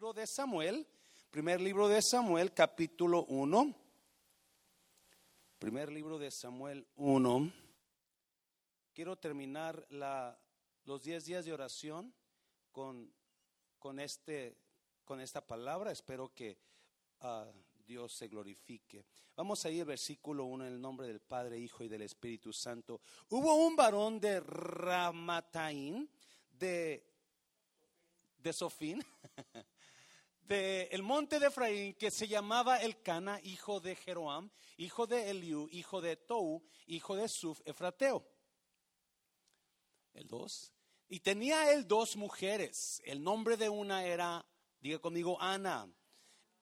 libro 0.00 0.14
de 0.14 0.26
Samuel, 0.26 0.86
primer 1.30 1.60
libro 1.60 1.86
de 1.86 2.00
Samuel, 2.00 2.54
capítulo 2.54 3.26
1. 3.26 3.74
Primer 5.58 5.92
libro 5.92 6.18
de 6.18 6.30
Samuel 6.30 6.86
1. 6.96 7.52
Quiero 8.94 9.18
terminar 9.18 9.86
los 9.90 11.02
10 11.02 11.26
días 11.26 11.44
de 11.44 11.52
oración 11.52 12.14
con, 12.72 13.12
con, 13.78 14.00
este, 14.00 14.56
con 15.04 15.20
esta 15.20 15.46
palabra. 15.46 15.92
Espero 15.92 16.32
que 16.34 16.56
uh, 17.20 17.52
Dios 17.84 18.14
se 18.14 18.28
glorifique. 18.28 19.04
Vamos 19.36 19.66
a 19.66 19.70
ir 19.70 19.82
al 19.82 19.88
versículo 19.88 20.46
1 20.46 20.66
en 20.66 20.72
el 20.72 20.80
nombre 20.80 21.08
del 21.08 21.20
Padre, 21.20 21.58
Hijo 21.58 21.84
y 21.84 21.88
del 21.88 22.00
Espíritu 22.00 22.54
Santo. 22.54 23.02
Hubo 23.28 23.54
un 23.54 23.76
varón 23.76 24.18
de 24.18 24.40
Ramataín, 24.40 26.08
de, 26.48 27.06
de 28.38 28.52
Sofín, 28.54 29.04
de 30.50 30.88
el 30.90 31.02
monte 31.02 31.38
de 31.38 31.46
Efraín, 31.46 31.94
que 31.94 32.10
se 32.10 32.26
llamaba 32.26 32.78
Elcana, 32.78 33.40
hijo 33.44 33.78
de 33.78 33.94
Jeroam, 33.94 34.50
hijo 34.78 35.06
de 35.06 35.30
Eliú, 35.30 35.68
hijo 35.70 36.00
de 36.00 36.16
Tou, 36.16 36.64
hijo 36.86 37.14
de 37.14 37.28
Suf, 37.28 37.60
Efrateo. 37.64 38.26
El 40.12 40.26
dos. 40.26 40.72
Y 41.08 41.20
tenía 41.20 41.72
él 41.72 41.86
dos 41.86 42.16
mujeres. 42.16 43.00
El 43.04 43.22
nombre 43.22 43.56
de 43.56 43.68
una 43.68 44.04
era, 44.04 44.44
diga 44.80 44.98
conmigo, 44.98 45.40
Ana. 45.40 45.88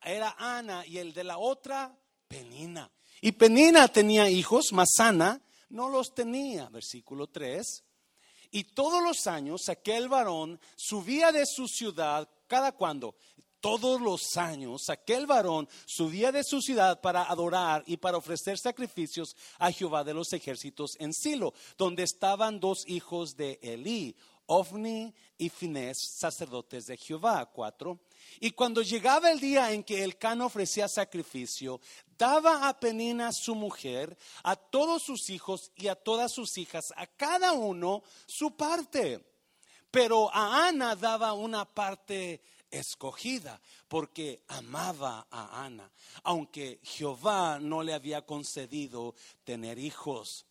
Era 0.02 0.36
Ana 0.38 0.86
y 0.86 0.98
el 0.98 1.14
de 1.14 1.24
la 1.24 1.38
otra, 1.38 1.98
Penina. 2.28 2.92
Y 3.22 3.32
Penina 3.32 3.88
tenía 3.88 4.28
hijos, 4.28 4.66
mas 4.72 4.90
Ana 4.98 5.40
no 5.70 5.88
los 5.88 6.14
tenía. 6.14 6.68
Versículo 6.68 7.28
3. 7.28 7.84
Y 8.50 8.64
todos 8.64 9.02
los 9.02 9.26
años 9.26 9.68
aquel 9.70 10.08
varón 10.08 10.60
subía 10.76 11.32
de 11.32 11.44
su 11.46 11.66
ciudad, 11.68 12.28
cada 12.46 12.72
cuando, 12.72 13.16
todos 13.68 14.00
los 14.00 14.38
años 14.38 14.88
aquel 14.88 15.26
varón 15.26 15.68
subía 15.84 16.32
de 16.32 16.42
su 16.42 16.62
ciudad 16.62 17.02
para 17.02 17.24
adorar 17.24 17.82
y 17.86 17.98
para 17.98 18.16
ofrecer 18.16 18.56
sacrificios 18.56 19.36
a 19.58 19.70
Jehová 19.70 20.04
de 20.04 20.14
los 20.14 20.32
ejércitos 20.32 20.96
en 20.98 21.12
Silo, 21.12 21.52
donde 21.76 22.02
estaban 22.02 22.60
dos 22.60 22.84
hijos 22.86 23.36
de 23.36 23.58
Elí, 23.60 24.16
Ofni 24.46 25.14
y 25.36 25.50
Finés, 25.50 25.98
sacerdotes 26.16 26.86
de 26.86 26.96
Jehová. 26.96 27.44
Cuatro. 27.44 28.00
Y 28.40 28.52
cuando 28.52 28.80
llegaba 28.80 29.30
el 29.30 29.38
día 29.38 29.70
en 29.70 29.84
que 29.84 30.02
el 30.02 30.16
cano 30.16 30.46
ofrecía 30.46 30.88
sacrificio, 30.88 31.78
daba 32.16 32.70
a 32.70 32.80
Penina 32.80 33.32
su 33.34 33.54
mujer, 33.54 34.16
a 34.44 34.56
todos 34.56 35.02
sus 35.02 35.28
hijos 35.28 35.72
y 35.76 35.88
a 35.88 35.94
todas 35.94 36.32
sus 36.32 36.56
hijas, 36.56 36.94
a 36.96 37.06
cada 37.06 37.52
uno 37.52 38.02
su 38.24 38.56
parte. 38.56 39.22
Pero 39.90 40.34
a 40.34 40.68
Ana 40.68 40.96
daba 40.96 41.34
una 41.34 41.66
parte 41.66 42.40
escogida, 42.70 43.60
porque 43.88 44.42
amaba 44.48 45.26
a 45.30 45.64
Ana, 45.64 45.90
aunque 46.22 46.80
Jehová 46.82 47.58
no 47.60 47.82
le 47.82 47.94
había 47.94 48.24
concedido 48.26 49.14
tener 49.44 49.78
hijos. 49.78 50.46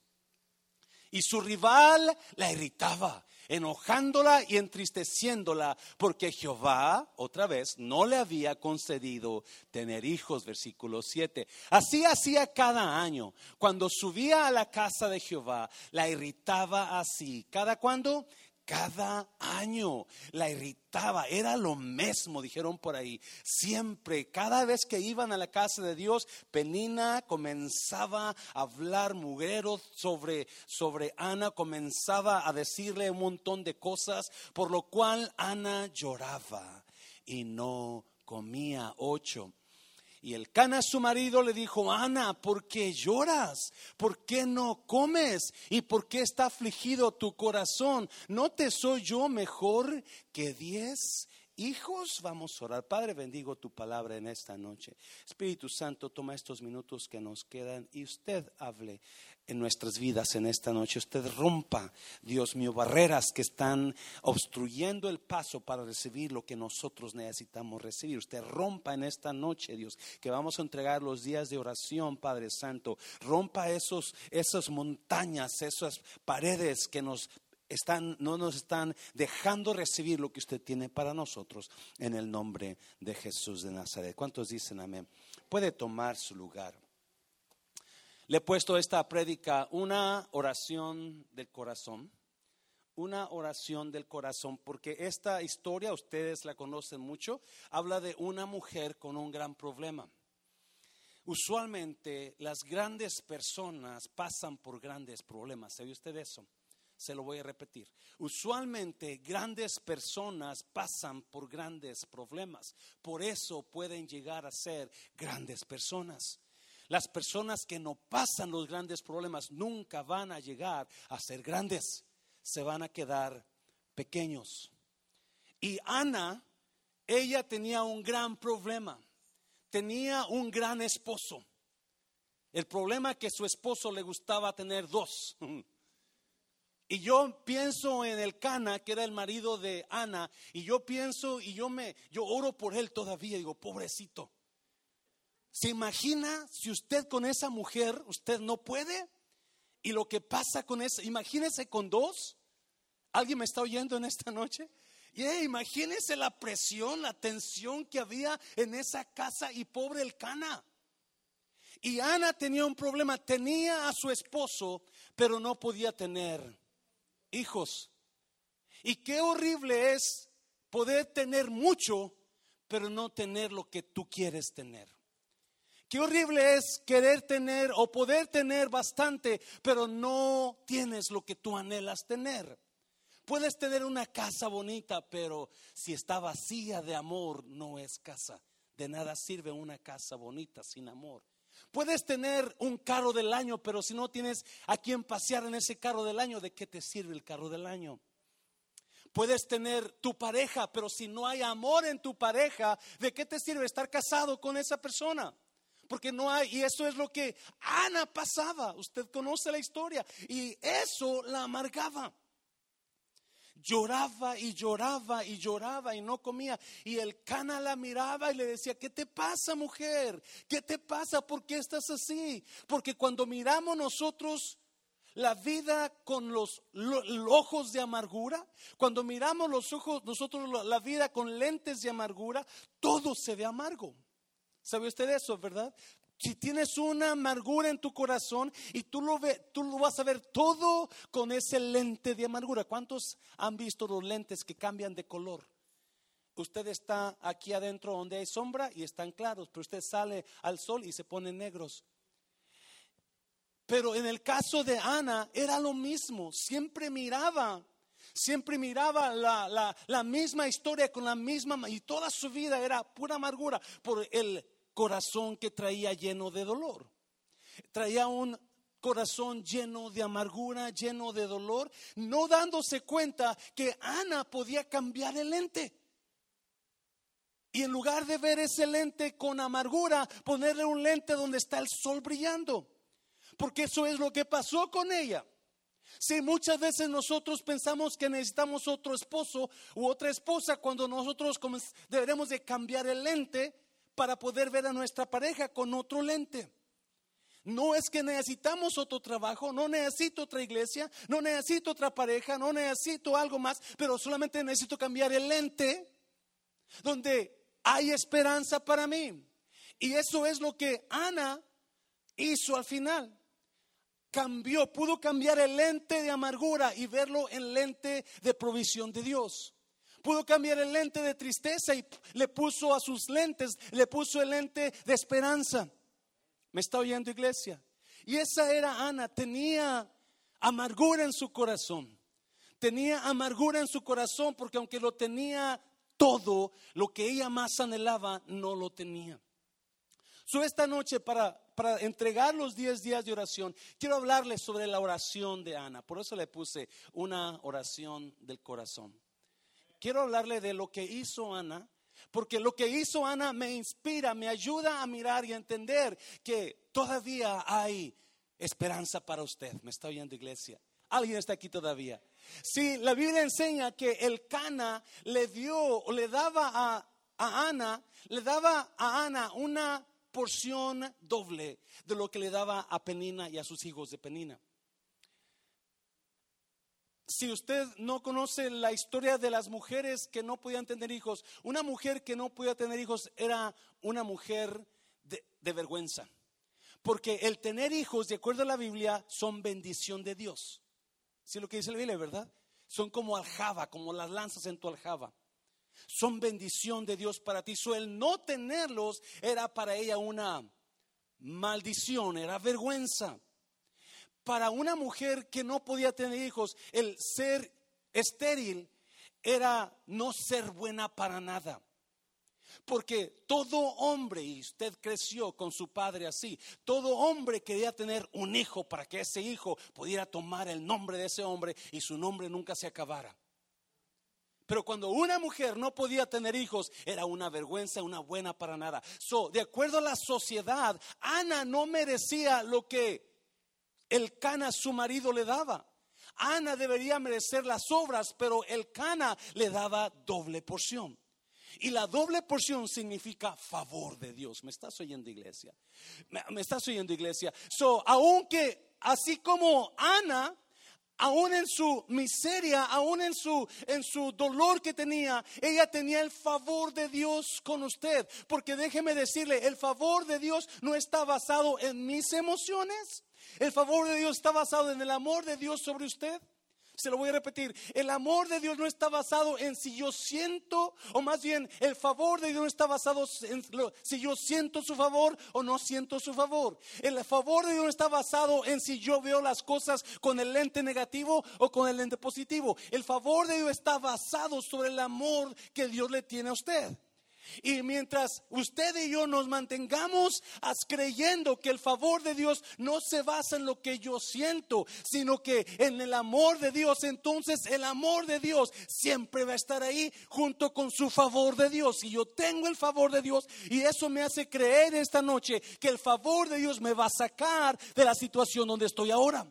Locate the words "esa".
147.26-147.50, 150.82-151.02, 158.76-159.04, 204.58-204.78, 328.18-328.52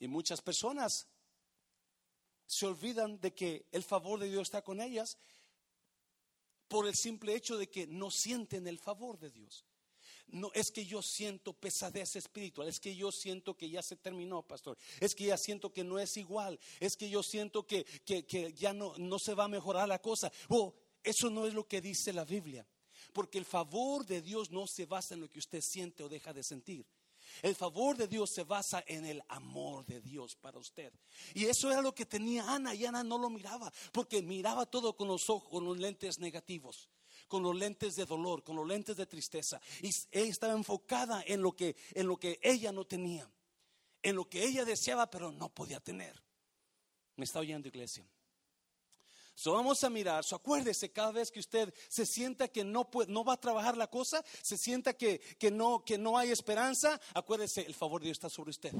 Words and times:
Y 0.00 0.08
muchas 0.08 0.42
personas 0.42 1.06
se 2.46 2.66
olvidan 2.66 3.20
de 3.20 3.32
que 3.32 3.66
el 3.72 3.82
favor 3.82 4.20
de 4.20 4.28
Dios 4.28 4.42
está 4.42 4.62
con 4.62 4.80
ellas 4.80 5.18
por 6.68 6.86
el 6.86 6.94
simple 6.94 7.34
hecho 7.34 7.56
de 7.56 7.68
que 7.68 7.86
no 7.86 8.10
sienten 8.10 8.66
el 8.66 8.78
favor 8.78 9.18
de 9.18 9.30
Dios. 9.30 9.64
No 10.26 10.50
es 10.54 10.70
que 10.70 10.86
yo 10.86 11.02
siento 11.02 11.52
pesadez 11.52 12.16
espiritual, 12.16 12.66
es 12.66 12.80
que 12.80 12.96
yo 12.96 13.12
siento 13.12 13.56
que 13.56 13.68
ya 13.68 13.82
se 13.82 13.96
terminó, 13.96 14.42
pastor. 14.42 14.76
Es 14.98 15.14
que 15.14 15.24
ya 15.24 15.36
siento 15.36 15.72
que 15.72 15.84
no 15.84 15.98
es 15.98 16.16
igual, 16.16 16.58
es 16.80 16.96
que 16.96 17.10
yo 17.10 17.22
siento 17.22 17.66
que, 17.66 17.84
ya 18.56 18.72
no, 18.72 18.94
no 18.96 19.18
se 19.18 19.34
va 19.34 19.44
a 19.44 19.48
mejorar 19.48 19.86
la 19.86 20.00
cosa. 20.00 20.32
Oh, 20.48 20.74
eso 21.02 21.28
no 21.28 21.46
es 21.46 21.52
lo 21.52 21.68
que 21.68 21.80
dice 21.80 22.12
la 22.12 22.24
Biblia, 22.24 22.66
porque 23.12 23.38
el 23.38 23.44
favor 23.44 24.06
de 24.06 24.22
Dios 24.22 24.50
no 24.50 24.66
se 24.66 24.86
basa 24.86 25.14
en 25.14 25.20
lo 25.20 25.30
que 25.30 25.38
usted 25.38 25.60
siente 25.60 26.02
o 26.02 26.08
deja 26.08 26.32
de 26.32 26.42
sentir. 26.42 26.86
El 27.42 27.54
favor 27.54 27.96
de 27.96 28.08
Dios 28.08 28.30
se 28.30 28.44
basa 28.44 28.82
en 28.86 29.04
el 29.04 29.22
amor 29.28 29.84
de 29.86 30.00
Dios 30.00 30.36
para 30.36 30.58
usted. 30.58 30.92
Y 31.34 31.44
eso 31.44 31.70
era 31.70 31.82
lo 31.82 31.94
que 31.94 32.06
tenía 32.06 32.52
Ana 32.52 32.74
y 32.74 32.84
Ana 32.84 33.04
no 33.04 33.18
lo 33.18 33.30
miraba 33.30 33.72
porque 33.92 34.22
miraba 34.22 34.66
todo 34.66 34.96
con 34.96 35.08
los 35.08 35.28
ojos, 35.30 35.48
con 35.50 35.64
los 35.64 35.78
lentes 35.78 36.18
negativos, 36.18 36.88
con 37.28 37.42
los 37.42 37.56
lentes 37.56 37.96
de 37.96 38.04
dolor, 38.04 38.42
con 38.42 38.56
los 38.56 38.66
lentes 38.66 38.96
de 38.96 39.06
tristeza. 39.06 39.60
Y 39.82 39.90
ella 40.10 40.30
estaba 40.30 40.52
enfocada 40.52 41.22
en 41.26 41.42
lo 41.42 41.52
que, 41.52 41.76
en 41.92 42.06
lo 42.06 42.16
que 42.16 42.38
ella 42.42 42.72
no 42.72 42.84
tenía, 42.84 43.30
en 44.02 44.16
lo 44.16 44.28
que 44.28 44.44
ella 44.44 44.64
deseaba 44.64 45.10
pero 45.10 45.32
no 45.32 45.48
podía 45.48 45.80
tener. 45.80 46.22
¿Me 47.16 47.24
está 47.24 47.40
oyendo 47.40 47.68
iglesia? 47.68 48.04
So 49.34 49.52
vamos 49.52 49.82
a 49.82 49.90
mirar, 49.90 50.22
so 50.22 50.36
acuérdese 50.36 50.92
cada 50.92 51.10
vez 51.10 51.30
que 51.30 51.40
usted 51.40 51.74
se 51.88 52.06
sienta 52.06 52.46
que 52.46 52.62
no, 52.62 52.88
puede, 52.88 53.10
no 53.12 53.24
va 53.24 53.32
a 53.32 53.40
trabajar 53.40 53.76
la 53.76 53.88
cosa, 53.88 54.24
se 54.42 54.56
sienta 54.56 54.94
que, 54.94 55.18
que, 55.38 55.50
no, 55.50 55.84
que 55.84 55.98
no 55.98 56.16
hay 56.16 56.30
esperanza, 56.30 57.00
acuérdese, 57.14 57.62
el 57.62 57.74
favor 57.74 58.00
de 58.00 58.06
Dios 58.06 58.16
está 58.16 58.30
sobre 58.30 58.50
usted. 58.50 58.72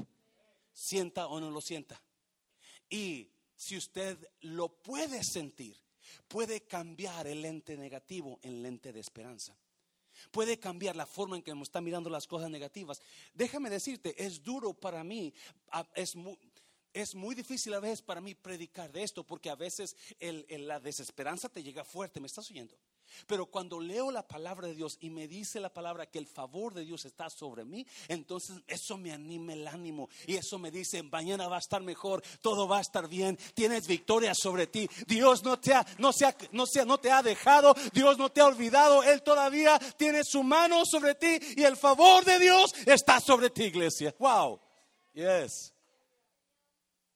Sienta 0.71 1.27
o 1.27 1.39
no 1.41 1.51
lo 1.51 1.59
sienta. 1.59 2.01
Y 2.89 3.29
si 3.55 3.75
usted 3.75 4.17
lo 4.41 4.69
puede 4.69 5.23
sentir, 5.23 5.75
puede 6.27 6.61
cambiar 6.61 7.27
el 7.27 7.41
lente 7.41 7.75
negativo 7.77 8.39
en 8.41 8.61
lente 8.61 8.93
de 8.93 9.01
esperanza. 9.01 9.57
Puede 10.31 10.57
cambiar 10.57 10.95
la 10.95 11.05
forma 11.05 11.35
en 11.35 11.43
que 11.43 11.51
está 11.61 11.81
mirando 11.81 12.09
las 12.09 12.27
cosas 12.27 12.49
negativas. 12.49 13.01
Déjame 13.33 13.69
decirte, 13.69 14.15
es 14.23 14.41
duro 14.41 14.73
para 14.73 15.03
mí, 15.03 15.33
es 15.95 16.15
muy, 16.15 16.37
es 16.95 17.13
muy 17.13 17.35
difícil 17.35 17.73
a 17.73 17.79
veces 17.81 18.01
para 18.01 18.21
mí 18.21 18.33
predicar 18.33 18.91
de 18.91 19.03
esto 19.03 19.23
porque 19.23 19.49
a 19.49 19.55
veces 19.55 19.95
la 20.49 20.79
desesperanza 20.79 21.49
te 21.49 21.61
llega 21.61 21.83
fuerte, 21.83 22.21
¿me 22.21 22.27
estás 22.27 22.49
oyendo? 22.49 22.73
Pero 23.27 23.45
cuando 23.45 23.79
leo 23.79 24.11
la 24.11 24.27
palabra 24.27 24.67
de 24.67 24.75
Dios 24.75 24.97
y 25.01 25.09
me 25.09 25.27
dice 25.27 25.59
la 25.59 25.73
palabra 25.73 26.05
que 26.05 26.19
el 26.19 26.25
favor 26.25 26.73
de 26.73 26.85
Dios 26.85 27.05
está 27.05 27.29
sobre 27.29 27.65
mí, 27.65 27.85
entonces 28.07 28.61
eso 28.65 28.97
me 28.97 29.11
anima 29.11 29.53
el 29.53 29.67
ánimo 29.67 30.09
y 30.25 30.35
eso 30.35 30.57
me 30.57 30.71
dice, 30.71 31.03
mañana 31.03 31.47
va 31.47 31.57
a 31.57 31.59
estar 31.59 31.81
mejor, 31.81 32.23
todo 32.41 32.67
va 32.67 32.77
a 32.77 32.81
estar 32.81 33.07
bien, 33.07 33.37
tienes 33.53 33.87
victoria 33.87 34.33
sobre 34.33 34.67
ti. 34.67 34.89
Dios 35.05 35.43
no 35.43 35.59
te 35.59 35.73
ha, 35.73 35.85
no 35.97 36.13
se 36.13 36.25
no 36.51 36.65
no 36.85 36.97
te 36.97 37.11
ha 37.11 37.21
dejado, 37.21 37.75
Dios 37.93 38.17
no 38.17 38.31
te 38.31 38.39
ha 38.41 38.45
olvidado, 38.45 39.03
Él 39.03 39.21
todavía 39.21 39.77
tiene 39.97 40.23
su 40.23 40.43
mano 40.43 40.85
sobre 40.85 41.15
ti 41.15 41.39
y 41.57 41.63
el 41.63 41.75
favor 41.75 42.23
de 42.23 42.39
Dios 42.39 42.73
está 42.85 43.19
sobre 43.19 43.49
ti, 43.49 43.65
iglesia. 43.65 44.15
Wow. 44.17 44.61
Yes. 45.13 45.74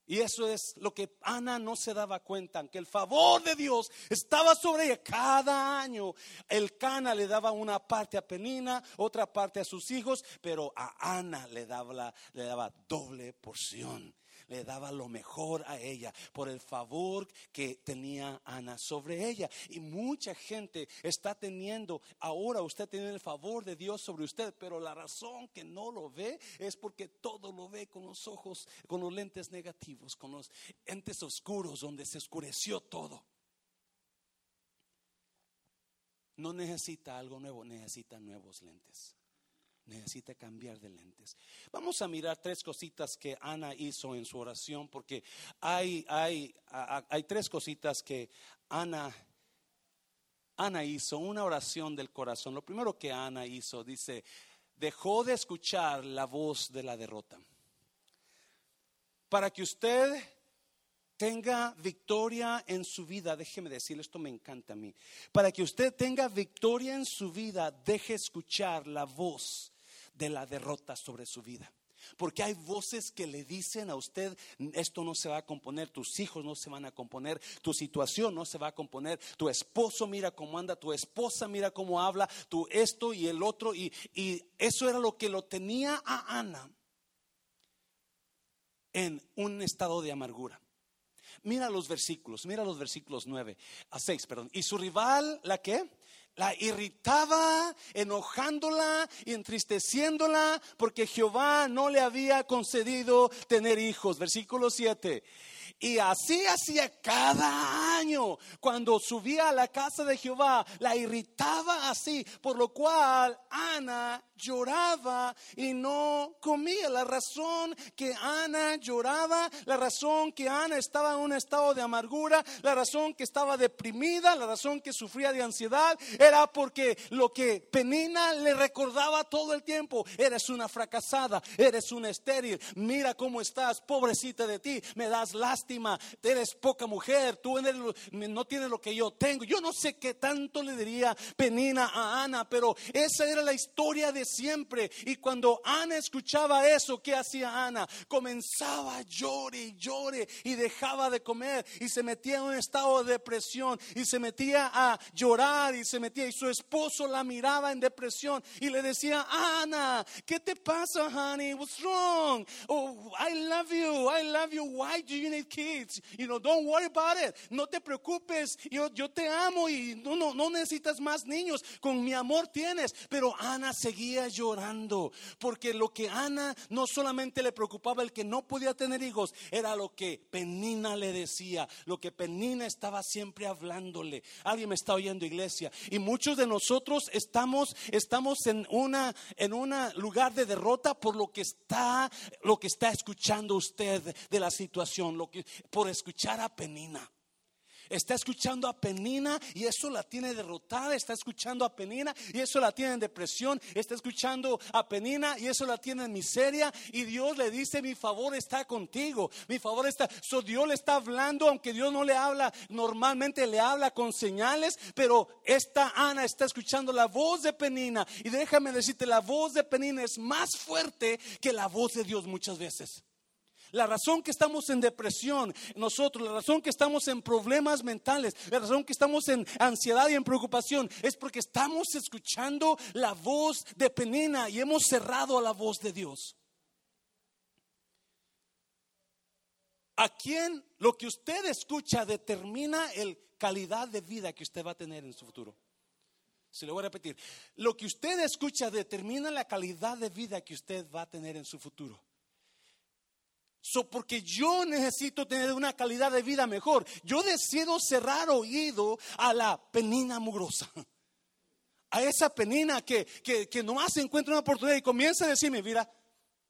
Y 0.09 0.21
eso 0.21 0.47
es 0.47 0.73
lo 0.77 0.91
que 0.91 1.19
Ana 1.21 1.59
no 1.59 1.75
se 1.75 1.93
daba 1.93 2.19
cuenta, 2.21 2.67
que 2.67 2.79
el 2.79 2.87
favor 2.87 3.43
de 3.43 3.53
Dios 3.53 3.91
estaba 4.09 4.55
sobre 4.55 4.85
ella. 4.85 5.03
Cada 5.03 5.79
año 5.79 6.15
el 6.47 6.79
Cana 6.79 7.13
le 7.13 7.27
daba 7.27 7.51
una 7.51 7.77
parte 7.77 8.17
a 8.17 8.27
Penina, 8.27 8.83
otra 8.97 9.31
parte 9.31 9.59
a 9.59 9.63
sus 9.63 9.91
hijos, 9.91 10.25
pero 10.41 10.73
a 10.75 11.19
Ana 11.19 11.47
le 11.49 11.67
daba, 11.67 12.11
le 12.33 12.43
daba 12.43 12.73
doble 12.87 13.33
porción 13.33 14.15
le 14.49 14.63
daba 14.63 14.91
lo 14.91 15.07
mejor 15.07 15.63
a 15.67 15.79
ella 15.79 16.13
por 16.33 16.49
el 16.49 16.59
favor 16.59 17.27
que 17.51 17.75
tenía 17.75 18.41
Ana 18.43 18.77
sobre 18.77 19.29
ella. 19.29 19.49
Y 19.69 19.79
mucha 19.79 20.35
gente 20.35 20.89
está 21.03 21.35
teniendo, 21.35 22.01
ahora 22.19 22.61
usted 22.61 22.89
tiene 22.89 23.09
el 23.09 23.19
favor 23.19 23.63
de 23.63 23.75
Dios 23.75 24.01
sobre 24.01 24.25
usted, 24.25 24.53
pero 24.59 24.79
la 24.79 24.93
razón 24.93 25.47
que 25.49 25.63
no 25.63 25.91
lo 25.91 26.09
ve 26.09 26.39
es 26.57 26.75
porque 26.75 27.07
todo 27.07 27.51
lo 27.51 27.69
ve 27.69 27.87
con 27.87 28.05
los 28.05 28.27
ojos, 28.27 28.67
con 28.87 29.01
los 29.01 29.13
lentes 29.13 29.51
negativos, 29.51 30.15
con 30.15 30.31
los 30.31 30.51
entes 30.85 31.23
oscuros 31.23 31.81
donde 31.81 32.05
se 32.05 32.17
oscureció 32.17 32.81
todo. 32.81 33.23
No 36.37 36.53
necesita 36.53 37.19
algo 37.19 37.39
nuevo, 37.39 37.65
necesita 37.65 38.19
nuevos 38.19 38.61
lentes 38.61 39.19
necesita 39.89 40.35
cambiar 40.35 40.79
de 40.79 40.89
lentes. 40.89 41.35
Vamos 41.71 42.01
a 42.01 42.07
mirar 42.07 42.37
tres 42.37 42.63
cositas 42.63 43.17
que 43.17 43.37
Ana 43.41 43.73
hizo 43.73 44.15
en 44.15 44.25
su 44.25 44.37
oración, 44.39 44.87
porque 44.87 45.23
hay, 45.59 46.05
hay, 46.07 46.55
hay 47.09 47.23
tres 47.23 47.49
cositas 47.49 48.01
que 48.03 48.29
Ana, 48.69 49.13
Ana 50.57 50.83
hizo, 50.83 51.17
una 51.17 51.43
oración 51.43 51.95
del 51.95 52.11
corazón. 52.11 52.53
Lo 52.53 52.61
primero 52.61 52.97
que 52.97 53.11
Ana 53.11 53.45
hizo, 53.45 53.83
dice, 53.83 54.23
dejó 54.75 55.23
de 55.23 55.33
escuchar 55.33 56.05
la 56.05 56.25
voz 56.25 56.71
de 56.71 56.83
la 56.83 56.95
derrota. 56.95 57.39
Para 59.27 59.51
que 59.51 59.61
usted 59.61 60.23
tenga 61.19 61.75
victoria 61.77 62.63
en 62.65 62.85
su 62.85 63.05
vida, 63.05 63.35
déjeme 63.35 63.69
decirle, 63.69 64.01
esto 64.01 64.19
me 64.19 64.29
encanta 64.29 64.71
a 64.71 64.75
mí. 64.77 64.95
Para 65.33 65.51
que 65.51 65.61
usted 65.61 65.93
tenga 65.93 66.29
victoria 66.29 66.95
en 66.95 67.05
su 67.05 67.29
vida, 67.29 67.71
deje 67.71 68.13
escuchar 68.13 68.87
la 68.87 69.03
voz 69.03 69.68
de 70.19 70.29
la 70.29 70.45
derrota 70.45 70.95
sobre 70.95 71.25
su 71.25 71.41
vida. 71.41 71.71
Porque 72.17 72.43
hay 72.43 72.53
voces 72.53 73.11
que 73.11 73.27
le 73.27 73.43
dicen 73.43 73.89
a 73.89 73.95
usted, 73.95 74.37
esto 74.73 75.03
no 75.03 75.15
se 75.15 75.29
va 75.29 75.37
a 75.37 75.45
componer, 75.45 75.89
tus 75.89 76.19
hijos 76.19 76.45
no 76.45 76.55
se 76.55 76.69
van 76.69 76.85
a 76.85 76.91
componer, 76.91 77.41
tu 77.61 77.73
situación 77.73 78.35
no 78.35 78.45
se 78.45 78.57
va 78.57 78.67
a 78.67 78.75
componer, 78.75 79.19
tu 79.37 79.49
esposo 79.49 80.07
mira 80.07 80.31
cómo 80.31 80.59
anda, 80.59 80.75
tu 80.75 80.93
esposa 80.93 81.47
mira 81.47 81.71
cómo 81.71 82.01
habla, 82.01 82.29
tu 82.47 82.67
esto 82.69 83.13
y 83.13 83.27
el 83.27 83.41
otro. 83.41 83.73
Y, 83.73 83.91
y 84.13 84.43
eso 84.57 84.89
era 84.89 84.99
lo 84.99 85.17
que 85.17 85.29
lo 85.29 85.43
tenía 85.43 86.01
a 86.05 86.39
Ana 86.39 86.69
en 88.93 89.21
un 89.35 89.61
estado 89.61 90.01
de 90.01 90.11
amargura. 90.11 90.59
Mira 91.43 91.69
los 91.69 91.87
versículos, 91.87 92.45
mira 92.45 92.63
los 92.65 92.77
versículos 92.77 93.25
9 93.27 93.57
a 93.91 93.99
6, 93.99 94.27
perdón. 94.27 94.49
Y 94.53 94.63
su 94.63 94.77
rival, 94.77 95.39
¿la 95.43 95.57
qué? 95.57 95.89
La 96.35 96.53
irritaba, 96.55 97.75
enojándola 97.93 99.09
y 99.25 99.33
entristeciéndola 99.33 100.61
porque 100.77 101.07
Jehová 101.07 101.67
no 101.67 101.89
le 101.89 101.99
había 101.99 102.43
concedido 102.43 103.29
tener 103.47 103.77
hijos. 103.79 104.17
Versículo 104.17 104.69
7. 104.69 105.23
Y 105.77 105.99
así 105.99 106.45
hacía 106.45 106.89
cada 107.01 107.97
año. 107.97 108.37
Cuando 108.59 108.99
subía 108.99 109.49
a 109.49 109.53
la 109.53 109.67
casa 109.67 110.03
de 110.03 110.17
Jehová, 110.17 110.65
la 110.79 110.95
irritaba 110.95 111.89
así, 111.89 112.25
por 112.41 112.57
lo 112.57 112.69
cual 112.69 113.37
Ana 113.49 114.23
lloraba 114.39 115.35
y 115.55 115.73
no 115.73 116.37
comía. 116.39 116.89
La 116.89 117.03
razón 117.03 117.75
que 117.95 118.13
Ana 118.13 118.77
lloraba, 118.77 119.49
la 119.65 119.77
razón 119.77 120.31
que 120.31 120.47
Ana 120.47 120.77
estaba 120.77 121.13
en 121.13 121.19
un 121.19 121.33
estado 121.33 121.73
de 121.73 121.81
amargura, 121.81 122.43
la 122.61 122.73
razón 122.73 123.13
que 123.13 123.23
estaba 123.23 123.57
deprimida, 123.57 124.35
la 124.35 124.47
razón 124.47 124.81
que 124.81 124.93
sufría 124.93 125.31
de 125.31 125.43
ansiedad, 125.43 125.97
era 126.17 126.47
porque 126.47 126.97
lo 127.09 127.31
que 127.31 127.61
Penina 127.61 128.33
le 128.33 128.53
recordaba 128.53 129.23
todo 129.23 129.53
el 129.53 129.63
tiempo, 129.63 130.05
eres 130.17 130.49
una 130.49 130.67
fracasada, 130.67 131.41
eres 131.57 131.91
una 131.91 132.09
estéril, 132.09 132.59
mira 132.75 133.13
cómo 133.13 133.41
estás, 133.41 133.81
pobrecita 133.81 134.47
de 134.47 134.59
ti, 134.59 134.81
me 134.95 135.07
das 135.07 135.33
lástima, 135.33 135.58
eres 136.21 136.55
poca 136.55 136.85
mujer, 136.85 137.37
tú 137.37 137.57
no 138.11 138.45
tienes 138.45 138.69
lo 138.69 138.79
que 138.79 138.93
yo 138.93 139.11
tengo. 139.11 139.43
Yo 139.43 139.61
no 139.61 139.73
sé 139.73 139.97
qué 139.97 140.13
tanto 140.13 140.61
le 140.61 140.75
diría 140.75 141.15
Penina 141.35 141.91
a 141.93 142.23
Ana, 142.23 142.47
pero 142.47 142.75
esa 142.93 143.29
era 143.29 143.41
la 143.41 143.53
historia 143.53 144.11
de 144.11 144.25
siempre. 144.25 144.91
Y 145.05 145.15
cuando 145.15 145.61
Ana 145.63 145.97
escuchaba 145.97 146.67
eso, 146.69 147.01
¿qué 147.01 147.15
hacía 147.15 147.65
Ana? 147.65 147.87
Comenzaba 148.07 148.97
a 148.97 149.01
llorar 149.01 149.29
y 149.53 149.75
llore 149.77 150.27
y 150.43 150.55
dejaba 150.55 151.09
de 151.09 151.21
comer 151.21 151.65
y 151.79 151.89
se 151.89 152.03
metía 152.03 152.37
en 152.37 152.43
un 152.43 152.53
estado 152.55 153.03
de 153.03 153.13
depresión 153.13 153.79
y 153.95 154.05
se 154.05 154.19
metía 154.19 154.69
a 154.73 154.99
llorar 155.13 155.75
y 155.75 155.85
se 155.85 155.99
metía 155.99 156.25
y 156.25 156.31
su 156.31 156.49
esposo 156.49 157.07
la 157.07 157.23
miraba 157.23 157.71
en 157.71 157.79
depresión 157.79 158.43
y 158.59 158.69
le 158.69 158.81
decía, 158.81 159.25
Ana, 159.29 160.05
¿qué 160.25 160.39
te 160.39 160.55
pasa, 160.55 161.07
honey? 161.07 161.53
What's 161.53 161.79
wrong? 161.81 162.45
Oh, 162.67 163.11
I 163.17 163.33
love 163.47 163.71
you, 163.71 164.09
I 164.09 164.23
love 164.23 164.53
you. 164.53 164.63
Why 164.63 165.01
do 165.01 165.15
you 165.15 165.29
need 165.29 165.48
kids. 165.49 166.01
You 166.17 166.27
know, 166.27 166.39
don't 166.39 166.65
worry 166.65 166.85
about 166.85 167.17
it. 167.17 167.35
No 167.49 167.65
te 167.65 167.81
preocupes. 167.81 168.57
Yo, 168.69 168.89
yo 168.93 169.09
te 169.09 169.27
amo 169.27 169.67
y 169.67 169.95
no, 170.03 170.15
no, 170.15 170.33
no 170.33 170.49
necesitas 170.49 170.99
más 170.99 171.25
niños. 171.25 171.63
Con 171.81 172.03
mi 172.03 172.13
amor 172.13 172.47
tienes. 172.47 172.93
Pero 173.09 173.35
Ana 173.39 173.73
seguía 173.73 174.27
llorando. 174.27 175.11
Porque 175.39 175.73
lo 175.73 175.89
que 175.89 176.09
Ana 176.09 176.55
no 176.69 176.85
solamente 176.87 177.43
le 177.43 177.51
preocupaba 177.51 178.03
el 178.03 178.13
que 178.13 178.23
no 178.23 178.47
podía 178.47 178.73
tener 178.73 179.01
hijos, 179.03 179.33
era 179.51 179.75
lo 179.75 179.93
que 179.95 180.21
Penina 180.29 180.95
le 180.95 181.11
decía. 181.11 181.67
Lo 181.85 181.99
que 181.99 182.11
Penina 182.11 182.65
estaba 182.65 183.03
siempre 183.03 183.47
hablándole. 183.47 184.23
Alguien 184.43 184.69
me 184.69 184.75
está 184.75 184.93
oyendo, 184.93 185.25
iglesia. 185.25 185.71
Y 185.89 185.99
muchos 185.99 186.37
de 186.37 186.47
nosotros 186.47 187.09
estamos, 187.13 187.75
estamos 187.91 188.45
en 188.45 188.67
una, 188.69 189.15
en 189.35 189.53
un 189.53 189.73
lugar 189.95 190.33
de 190.33 190.45
derrota 190.45 190.93
por 190.93 191.15
lo 191.15 191.31
que 191.31 191.41
está, 191.41 192.09
lo 192.43 192.57
que 192.57 192.67
está 192.67 192.89
escuchando 192.89 193.55
usted 193.55 194.15
de 194.29 194.39
la 194.39 194.51
situación, 194.51 195.17
lo 195.17 195.29
que, 195.29 195.38
por 195.69 195.89
escuchar 195.89 196.39
a 196.39 196.49
Penina. 196.49 197.09
Está 197.89 198.13
escuchando 198.13 198.67
a 198.67 198.79
Penina 198.79 199.39
y 199.55 199.65
eso 199.65 199.89
la 199.89 200.03
tiene 200.03 200.35
derrotada. 200.35 200.95
Está 200.95 201.13
escuchando 201.13 201.65
a 201.65 201.75
Penina 201.75 202.15
y 202.31 202.39
eso 202.39 202.59
la 202.59 202.71
tiene 202.71 202.93
en 202.93 202.99
depresión. 202.99 203.59
Está 203.73 203.95
escuchando 203.95 204.59
a 204.73 204.87
Penina 204.87 205.37
y 205.39 205.47
eso 205.47 205.65
la 205.65 205.79
tiene 205.79 206.05
en 206.05 206.13
miseria. 206.13 206.71
Y 206.93 207.03
Dios 207.03 207.35
le 207.35 207.49
dice: 207.49 207.81
Mi 207.81 207.95
favor 207.95 208.35
está 208.35 208.65
contigo. 208.65 209.31
Mi 209.47 209.57
favor 209.57 209.87
está. 209.87 210.07
So 210.21 210.43
Dios 210.43 210.67
le 210.67 210.75
está 210.75 210.95
hablando, 210.95 211.49
aunque 211.49 211.73
Dios 211.73 211.91
no 211.91 212.03
le 212.03 212.15
habla, 212.15 212.53
normalmente 212.69 213.47
le 213.47 213.59
habla 213.59 213.89
con 213.89 214.13
señales. 214.13 214.77
Pero 214.93 215.41
esta 215.43 215.91
Ana 215.95 216.25
está 216.25 216.45
escuchando 216.45 216.93
la 216.93 217.07
voz 217.07 217.41
de 217.41 217.53
Penina. 217.53 218.05
Y 218.23 218.29
déjame 218.29 218.71
decirte: 218.71 219.07
la 219.07 219.19
voz 219.19 219.53
de 219.53 219.63
Penina 219.63 220.03
es 220.03 220.19
más 220.19 220.55
fuerte 220.55 221.19
que 221.41 221.51
la 221.51 221.65
voz 221.65 221.93
de 221.93 222.03
Dios 222.03 222.27
muchas 222.27 222.59
veces. 222.59 223.03
La 223.71 223.87
razón 223.87 224.21
que 224.21 224.31
estamos 224.31 224.69
en 224.69 224.81
depresión, 224.81 225.53
nosotros, 225.75 226.27
la 226.27 226.33
razón 226.33 226.61
que 226.61 226.69
estamos 226.69 227.07
en 227.07 227.21
problemas 227.21 227.83
mentales, 227.83 228.35
la 228.49 228.59
razón 228.59 228.83
que 228.83 228.93
estamos 228.93 229.27
en 229.27 229.45
ansiedad 229.59 230.09
y 230.09 230.15
en 230.15 230.23
preocupación, 230.23 230.89
es 231.01 231.15
porque 231.15 231.39
estamos 231.39 231.93
escuchando 231.95 232.77
la 232.93 233.13
voz 233.13 233.65
de 233.75 233.89
Penina 233.89 234.49
y 234.49 234.59
hemos 234.59 234.83
cerrado 234.87 235.37
a 235.37 235.41
la 235.41 235.51
voz 235.51 235.77
de 235.79 235.93
Dios. 235.93 236.35
¿A 239.97 240.07
quién 240.07 240.63
lo 240.77 240.97
que 240.97 241.07
usted 241.07 241.45
escucha 241.45 242.05
determina 242.05 242.89
la 242.95 243.15
calidad 243.37 243.87
de 243.89 244.01
vida 244.01 244.31
que 244.31 244.43
usted 244.43 244.65
va 244.65 244.71
a 244.71 244.77
tener 244.77 245.03
en 245.03 245.13
su 245.13 245.25
futuro? 245.25 245.57
Se 246.51 246.65
lo 246.65 246.73
voy 246.73 246.81
a 246.81 246.83
repetir. 246.83 247.17
Lo 247.57 247.75
que 247.75 247.85
usted 247.85 248.19
escucha 248.21 248.71
determina 248.71 249.29
la 249.29 249.45
calidad 249.45 249.97
de 249.97 250.09
vida 250.09 250.41
que 250.41 250.53
usted 250.53 250.89
va 250.89 251.01
a 251.01 251.09
tener 251.09 251.35
en 251.37 251.45
su 251.45 251.59
futuro. 251.59 252.01
So, 253.61 253.89
porque 253.89 254.21
yo 254.21 254.65
necesito 254.65 255.27
tener 255.27 255.53
una 255.53 255.73
calidad 255.73 256.11
de 256.11 256.21
vida 256.21 256.47
mejor. 256.47 256.85
Yo 257.03 257.21
decido 257.23 257.79
cerrar 257.79 258.29
oído 258.29 258.97
a 259.17 259.33
la 259.33 259.61
penina 259.71 260.19
mugrosa. 260.19 260.71
A 261.91 262.03
esa 262.03 262.29
penina 262.29 262.81
que, 262.83 263.05
que, 263.05 263.49
que 263.49 263.63
nomás 263.63 263.97
encuentra 263.97 264.33
una 264.33 264.41
oportunidad 264.41 264.77
y 264.77 264.81
comienza 264.81 265.25
a 265.25 265.29
decirme, 265.29 265.63
mira, 265.63 265.91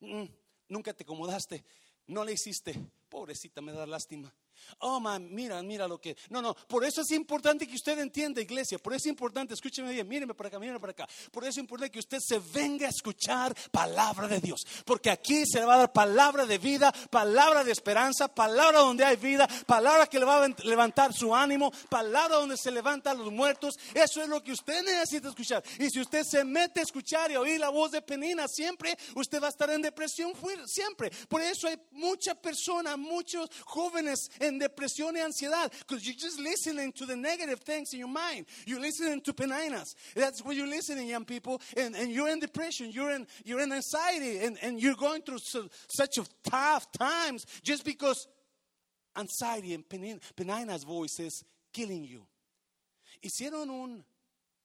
mm, 0.02 0.26
nunca 0.68 0.94
te 0.94 1.04
acomodaste, 1.04 1.64
no 2.08 2.26
le 2.26 2.34
hiciste. 2.34 2.76
Pobrecita, 3.08 3.62
me 3.62 3.72
da 3.72 3.86
lástima. 3.86 4.34
Oh, 4.80 5.00
man, 5.00 5.28
mira, 5.34 5.62
mira 5.64 5.88
lo 5.88 6.00
que. 6.00 6.16
No, 6.30 6.42
no, 6.42 6.54
por 6.54 6.86
eso 6.86 7.02
es 7.02 7.12
importante 7.12 7.68
que 7.68 7.76
usted 7.76 8.00
entienda, 8.00 8.42
iglesia. 8.42 8.78
Por 8.78 8.94
eso 8.94 9.08
es 9.08 9.12
importante, 9.12 9.54
escúcheme 9.54 9.92
bien, 9.92 10.08
míreme 10.08 10.34
para 10.34 10.50
acá, 10.50 10.60
míreme 10.60 10.80
para 10.80 10.92
acá. 10.92 11.08
Por 11.32 11.44
eso 11.44 11.52
es 11.52 11.58
importante 11.58 11.92
que 11.92 12.00
usted 12.00 12.20
se 12.20 12.40
venga 12.40 12.88
a 12.88 12.90
escuchar 12.90 13.56
palabra 13.72 14.28
de 14.28 14.40
Dios. 14.40 14.66
Porque 14.86 15.10
aquí 15.10 15.44
se 15.46 15.60
le 15.60 15.66
va 15.66 15.76
a 15.76 15.80
dar 15.80 15.94
palabra 15.94 16.46
de 16.46 16.58
vida, 16.58 16.92
palabra 17.10 17.64
de 17.64 17.72
esperanza, 17.72 18.28
palabra 18.28 18.80
donde 18.80 19.04
hay 19.04 19.16
vida, 19.16 19.48
palabra 19.66 20.08
que 20.08 20.20
le 20.20 20.26
va 20.26 20.44
a 20.44 20.48
levantar 20.64 21.14
su 21.14 21.36
ánimo, 21.36 21.72
palabra 21.90 22.38
donde 22.38 22.58
se 22.58 22.72
levantan 22.72 23.18
los 23.18 23.32
muertos. 23.32 23.78
Eso 23.94 24.22
es 24.22 24.30
lo 24.30 24.44
que 24.44 24.52
usted 24.52 24.84
necesita 24.84 25.30
escuchar. 25.30 25.64
Y 25.78 25.90
si 25.90 26.00
usted 26.00 26.24
se 26.24 26.44
mete 26.44 26.80
a 26.80 26.84
escuchar 26.84 27.32
y 27.32 27.36
oír 27.36 27.60
la 27.60 27.70
voz 27.70 27.92
de 27.92 28.02
Penina, 28.02 28.48
siempre 28.48 28.98
usted 29.16 29.42
va 29.42 29.48
a 29.48 29.50
estar 29.50 29.70
en 29.70 29.82
depresión, 29.82 30.34
siempre. 30.66 31.12
Por 31.28 31.42
eso 31.42 31.68
hay 31.68 31.78
muchas 31.92 32.36
personas, 32.38 32.98
muchos 32.98 33.50
jóvenes 33.66 34.30
en 34.40 34.49
depresión 34.58 35.16
y 35.16 35.20
ansiedad 35.20 35.72
because 35.80 36.06
you're 36.06 36.16
just 36.16 36.40
listening 36.40 36.92
to 36.94 37.06
the 37.06 37.16
negative 37.16 37.60
things 37.60 37.90
in 37.94 38.00
your 38.00 38.08
mind. 38.08 38.46
You're 38.66 38.80
listening 38.80 39.22
to 39.22 39.34
peninas. 39.34 39.94
That's 40.16 40.44
what 40.44 40.56
you're 40.56 40.68
listening, 40.68 41.08
young 41.08 41.26
people. 41.26 41.62
And, 41.76 41.96
and 41.96 42.12
you're 42.12 42.30
in 42.30 42.40
depression, 42.40 42.92
you're 42.92 43.12
in, 43.12 43.28
you're 43.44 43.60
in 43.60 43.72
anxiety, 43.72 44.40
and, 44.40 44.58
and 44.62 44.82
you're 44.82 44.96
going 44.96 45.22
through 45.22 45.40
so, 45.40 45.68
such 45.90 46.18
tough 46.44 46.92
times 46.94 47.46
just 47.64 47.84
because 47.84 48.28
anxiety 49.16 49.74
and 49.74 49.84
penina's 49.88 50.84
voice 50.84 51.20
is 51.20 51.44
killing 51.74 52.04
you. 52.04 52.26
Hicieron 53.22 53.70
un, 53.70 54.06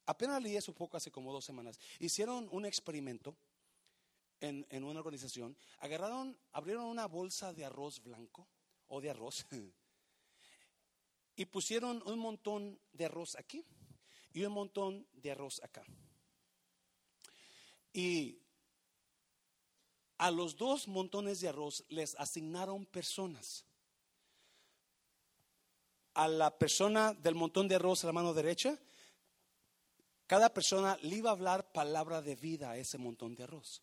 apenas 0.07 0.43
leí 0.43 0.57
eso 0.57 0.73
poco 0.73 0.97
hace 0.97 1.11
como 1.11 1.33
dos 1.33 1.45
semanas, 1.45 1.79
hicieron 1.99 2.49
un 2.53 2.65
experimento 2.65 3.37
en, 4.41 4.67
en, 4.71 4.85
una 4.85 5.01
organización, 5.01 5.57
agarraron, 5.81 6.37
abrieron 6.53 6.85
una 6.85 7.07
bolsa 7.07 7.53
de 7.53 7.65
arroz 7.65 8.01
blanco 8.03 8.47
o 8.89 9.01
de 9.01 9.11
arroz 9.11 9.47
y 11.37 11.45
pusieron 11.47 12.03
un 12.07 12.19
montón 12.19 12.79
de 12.93 13.07
arroz 13.07 13.37
aquí 13.37 13.65
y 14.33 14.45
un 14.45 14.53
montón 14.53 15.07
de 15.13 15.31
arroz 15.31 15.61
acá. 15.63 15.85
Y 17.93 18.41
a 20.19 20.31
los 20.31 20.57
dos 20.57 20.89
montones 20.89 21.41
de 21.41 21.49
arroz 21.49 21.85
les 21.89 22.15
asignaron 22.17 22.87
personas. 22.87 23.65
A 26.15 26.29
la 26.29 26.57
persona 26.57 27.13
del 27.13 27.35
montón 27.35 27.67
de 27.67 27.75
arroz 27.75 28.05
a 28.05 28.07
la 28.07 28.13
mano 28.13 28.35
derecha, 28.35 28.79
cada 30.27 30.53
persona 30.53 30.97
le 31.03 31.17
iba 31.17 31.31
a 31.31 31.35
hablar 31.35 31.73
palabra 31.73 32.23
de 32.23 32.37
vida 32.37 32.71
a 32.71 32.79
ese 32.79 32.99
montón 32.99 33.35
de 33.35 33.45
arroz. 33.45 33.83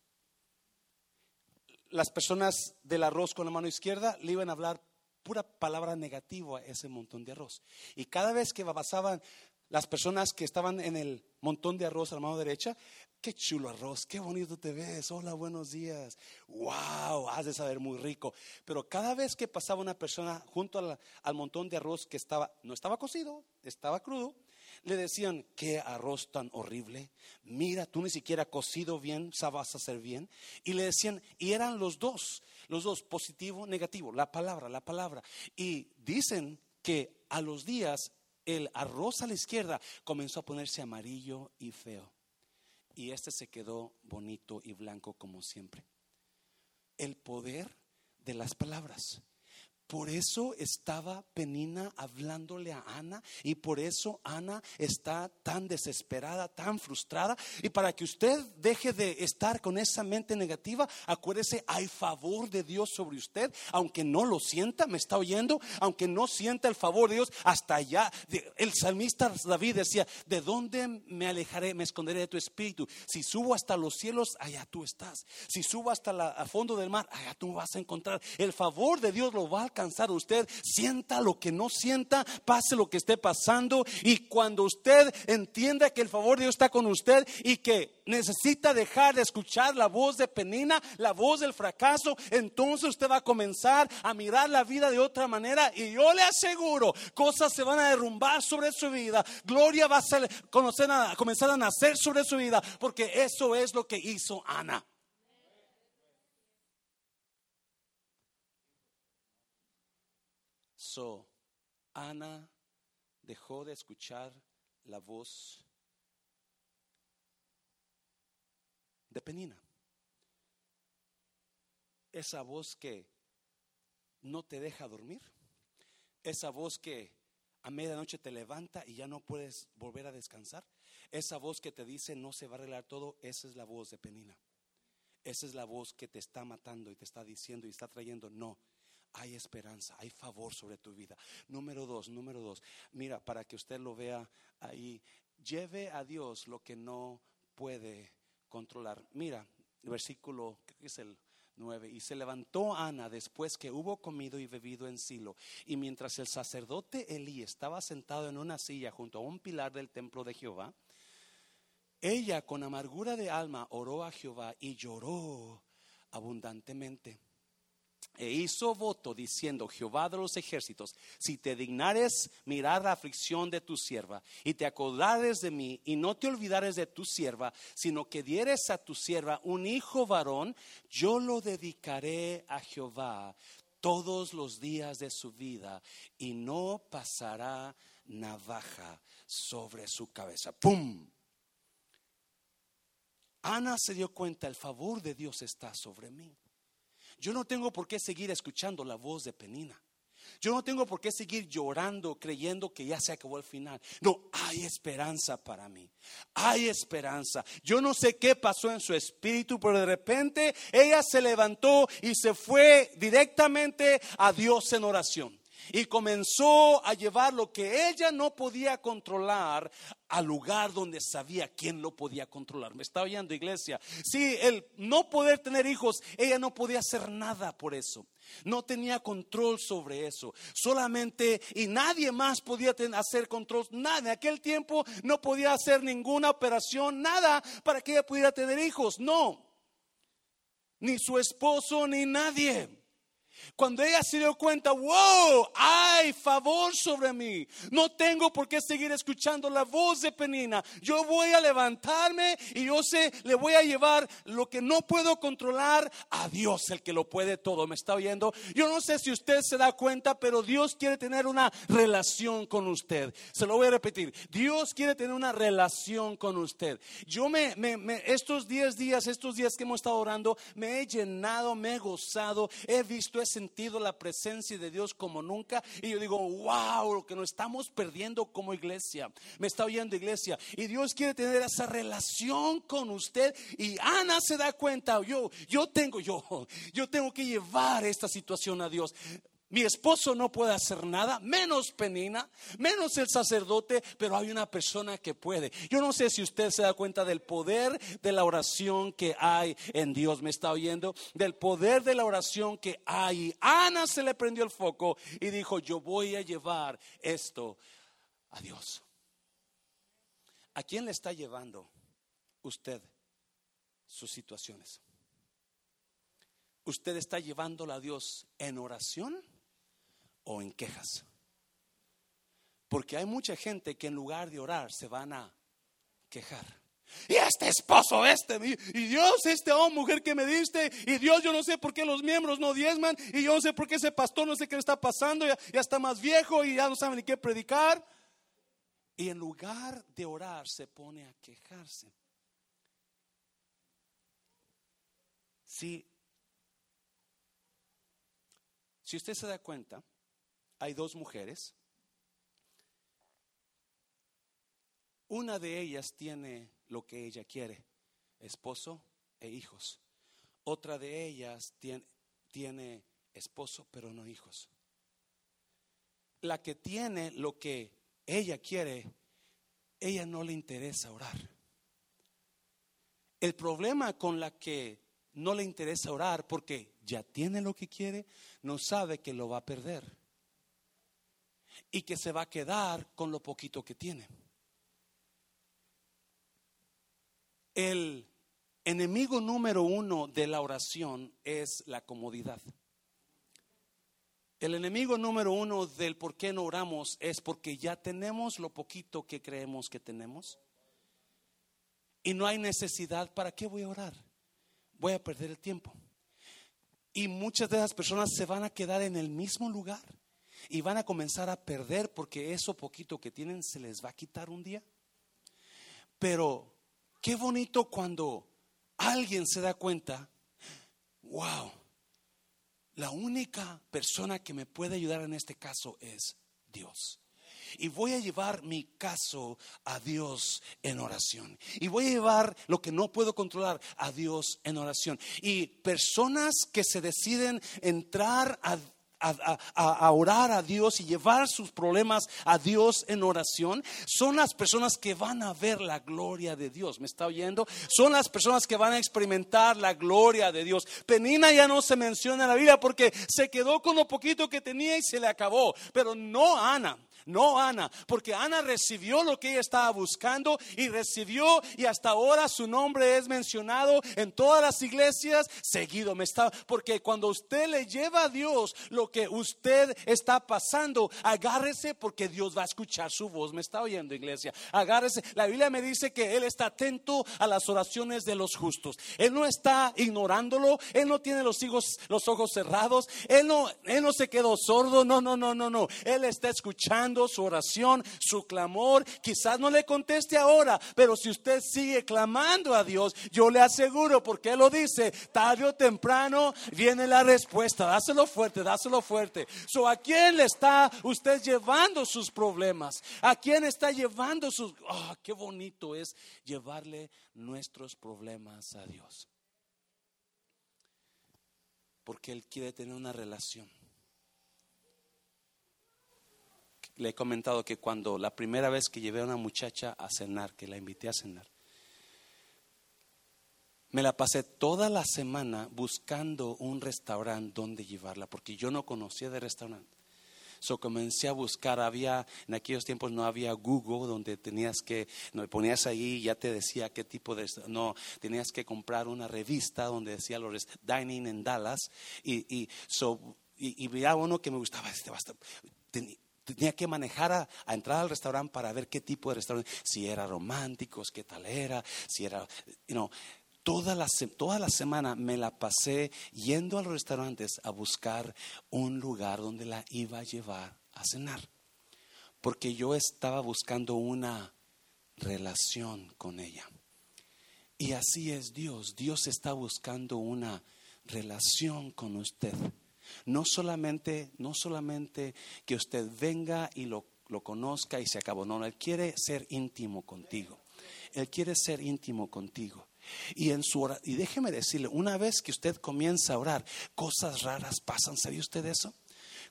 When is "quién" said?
221.47-221.81, 310.63-310.85, 499.77-500.17, 503.15-503.43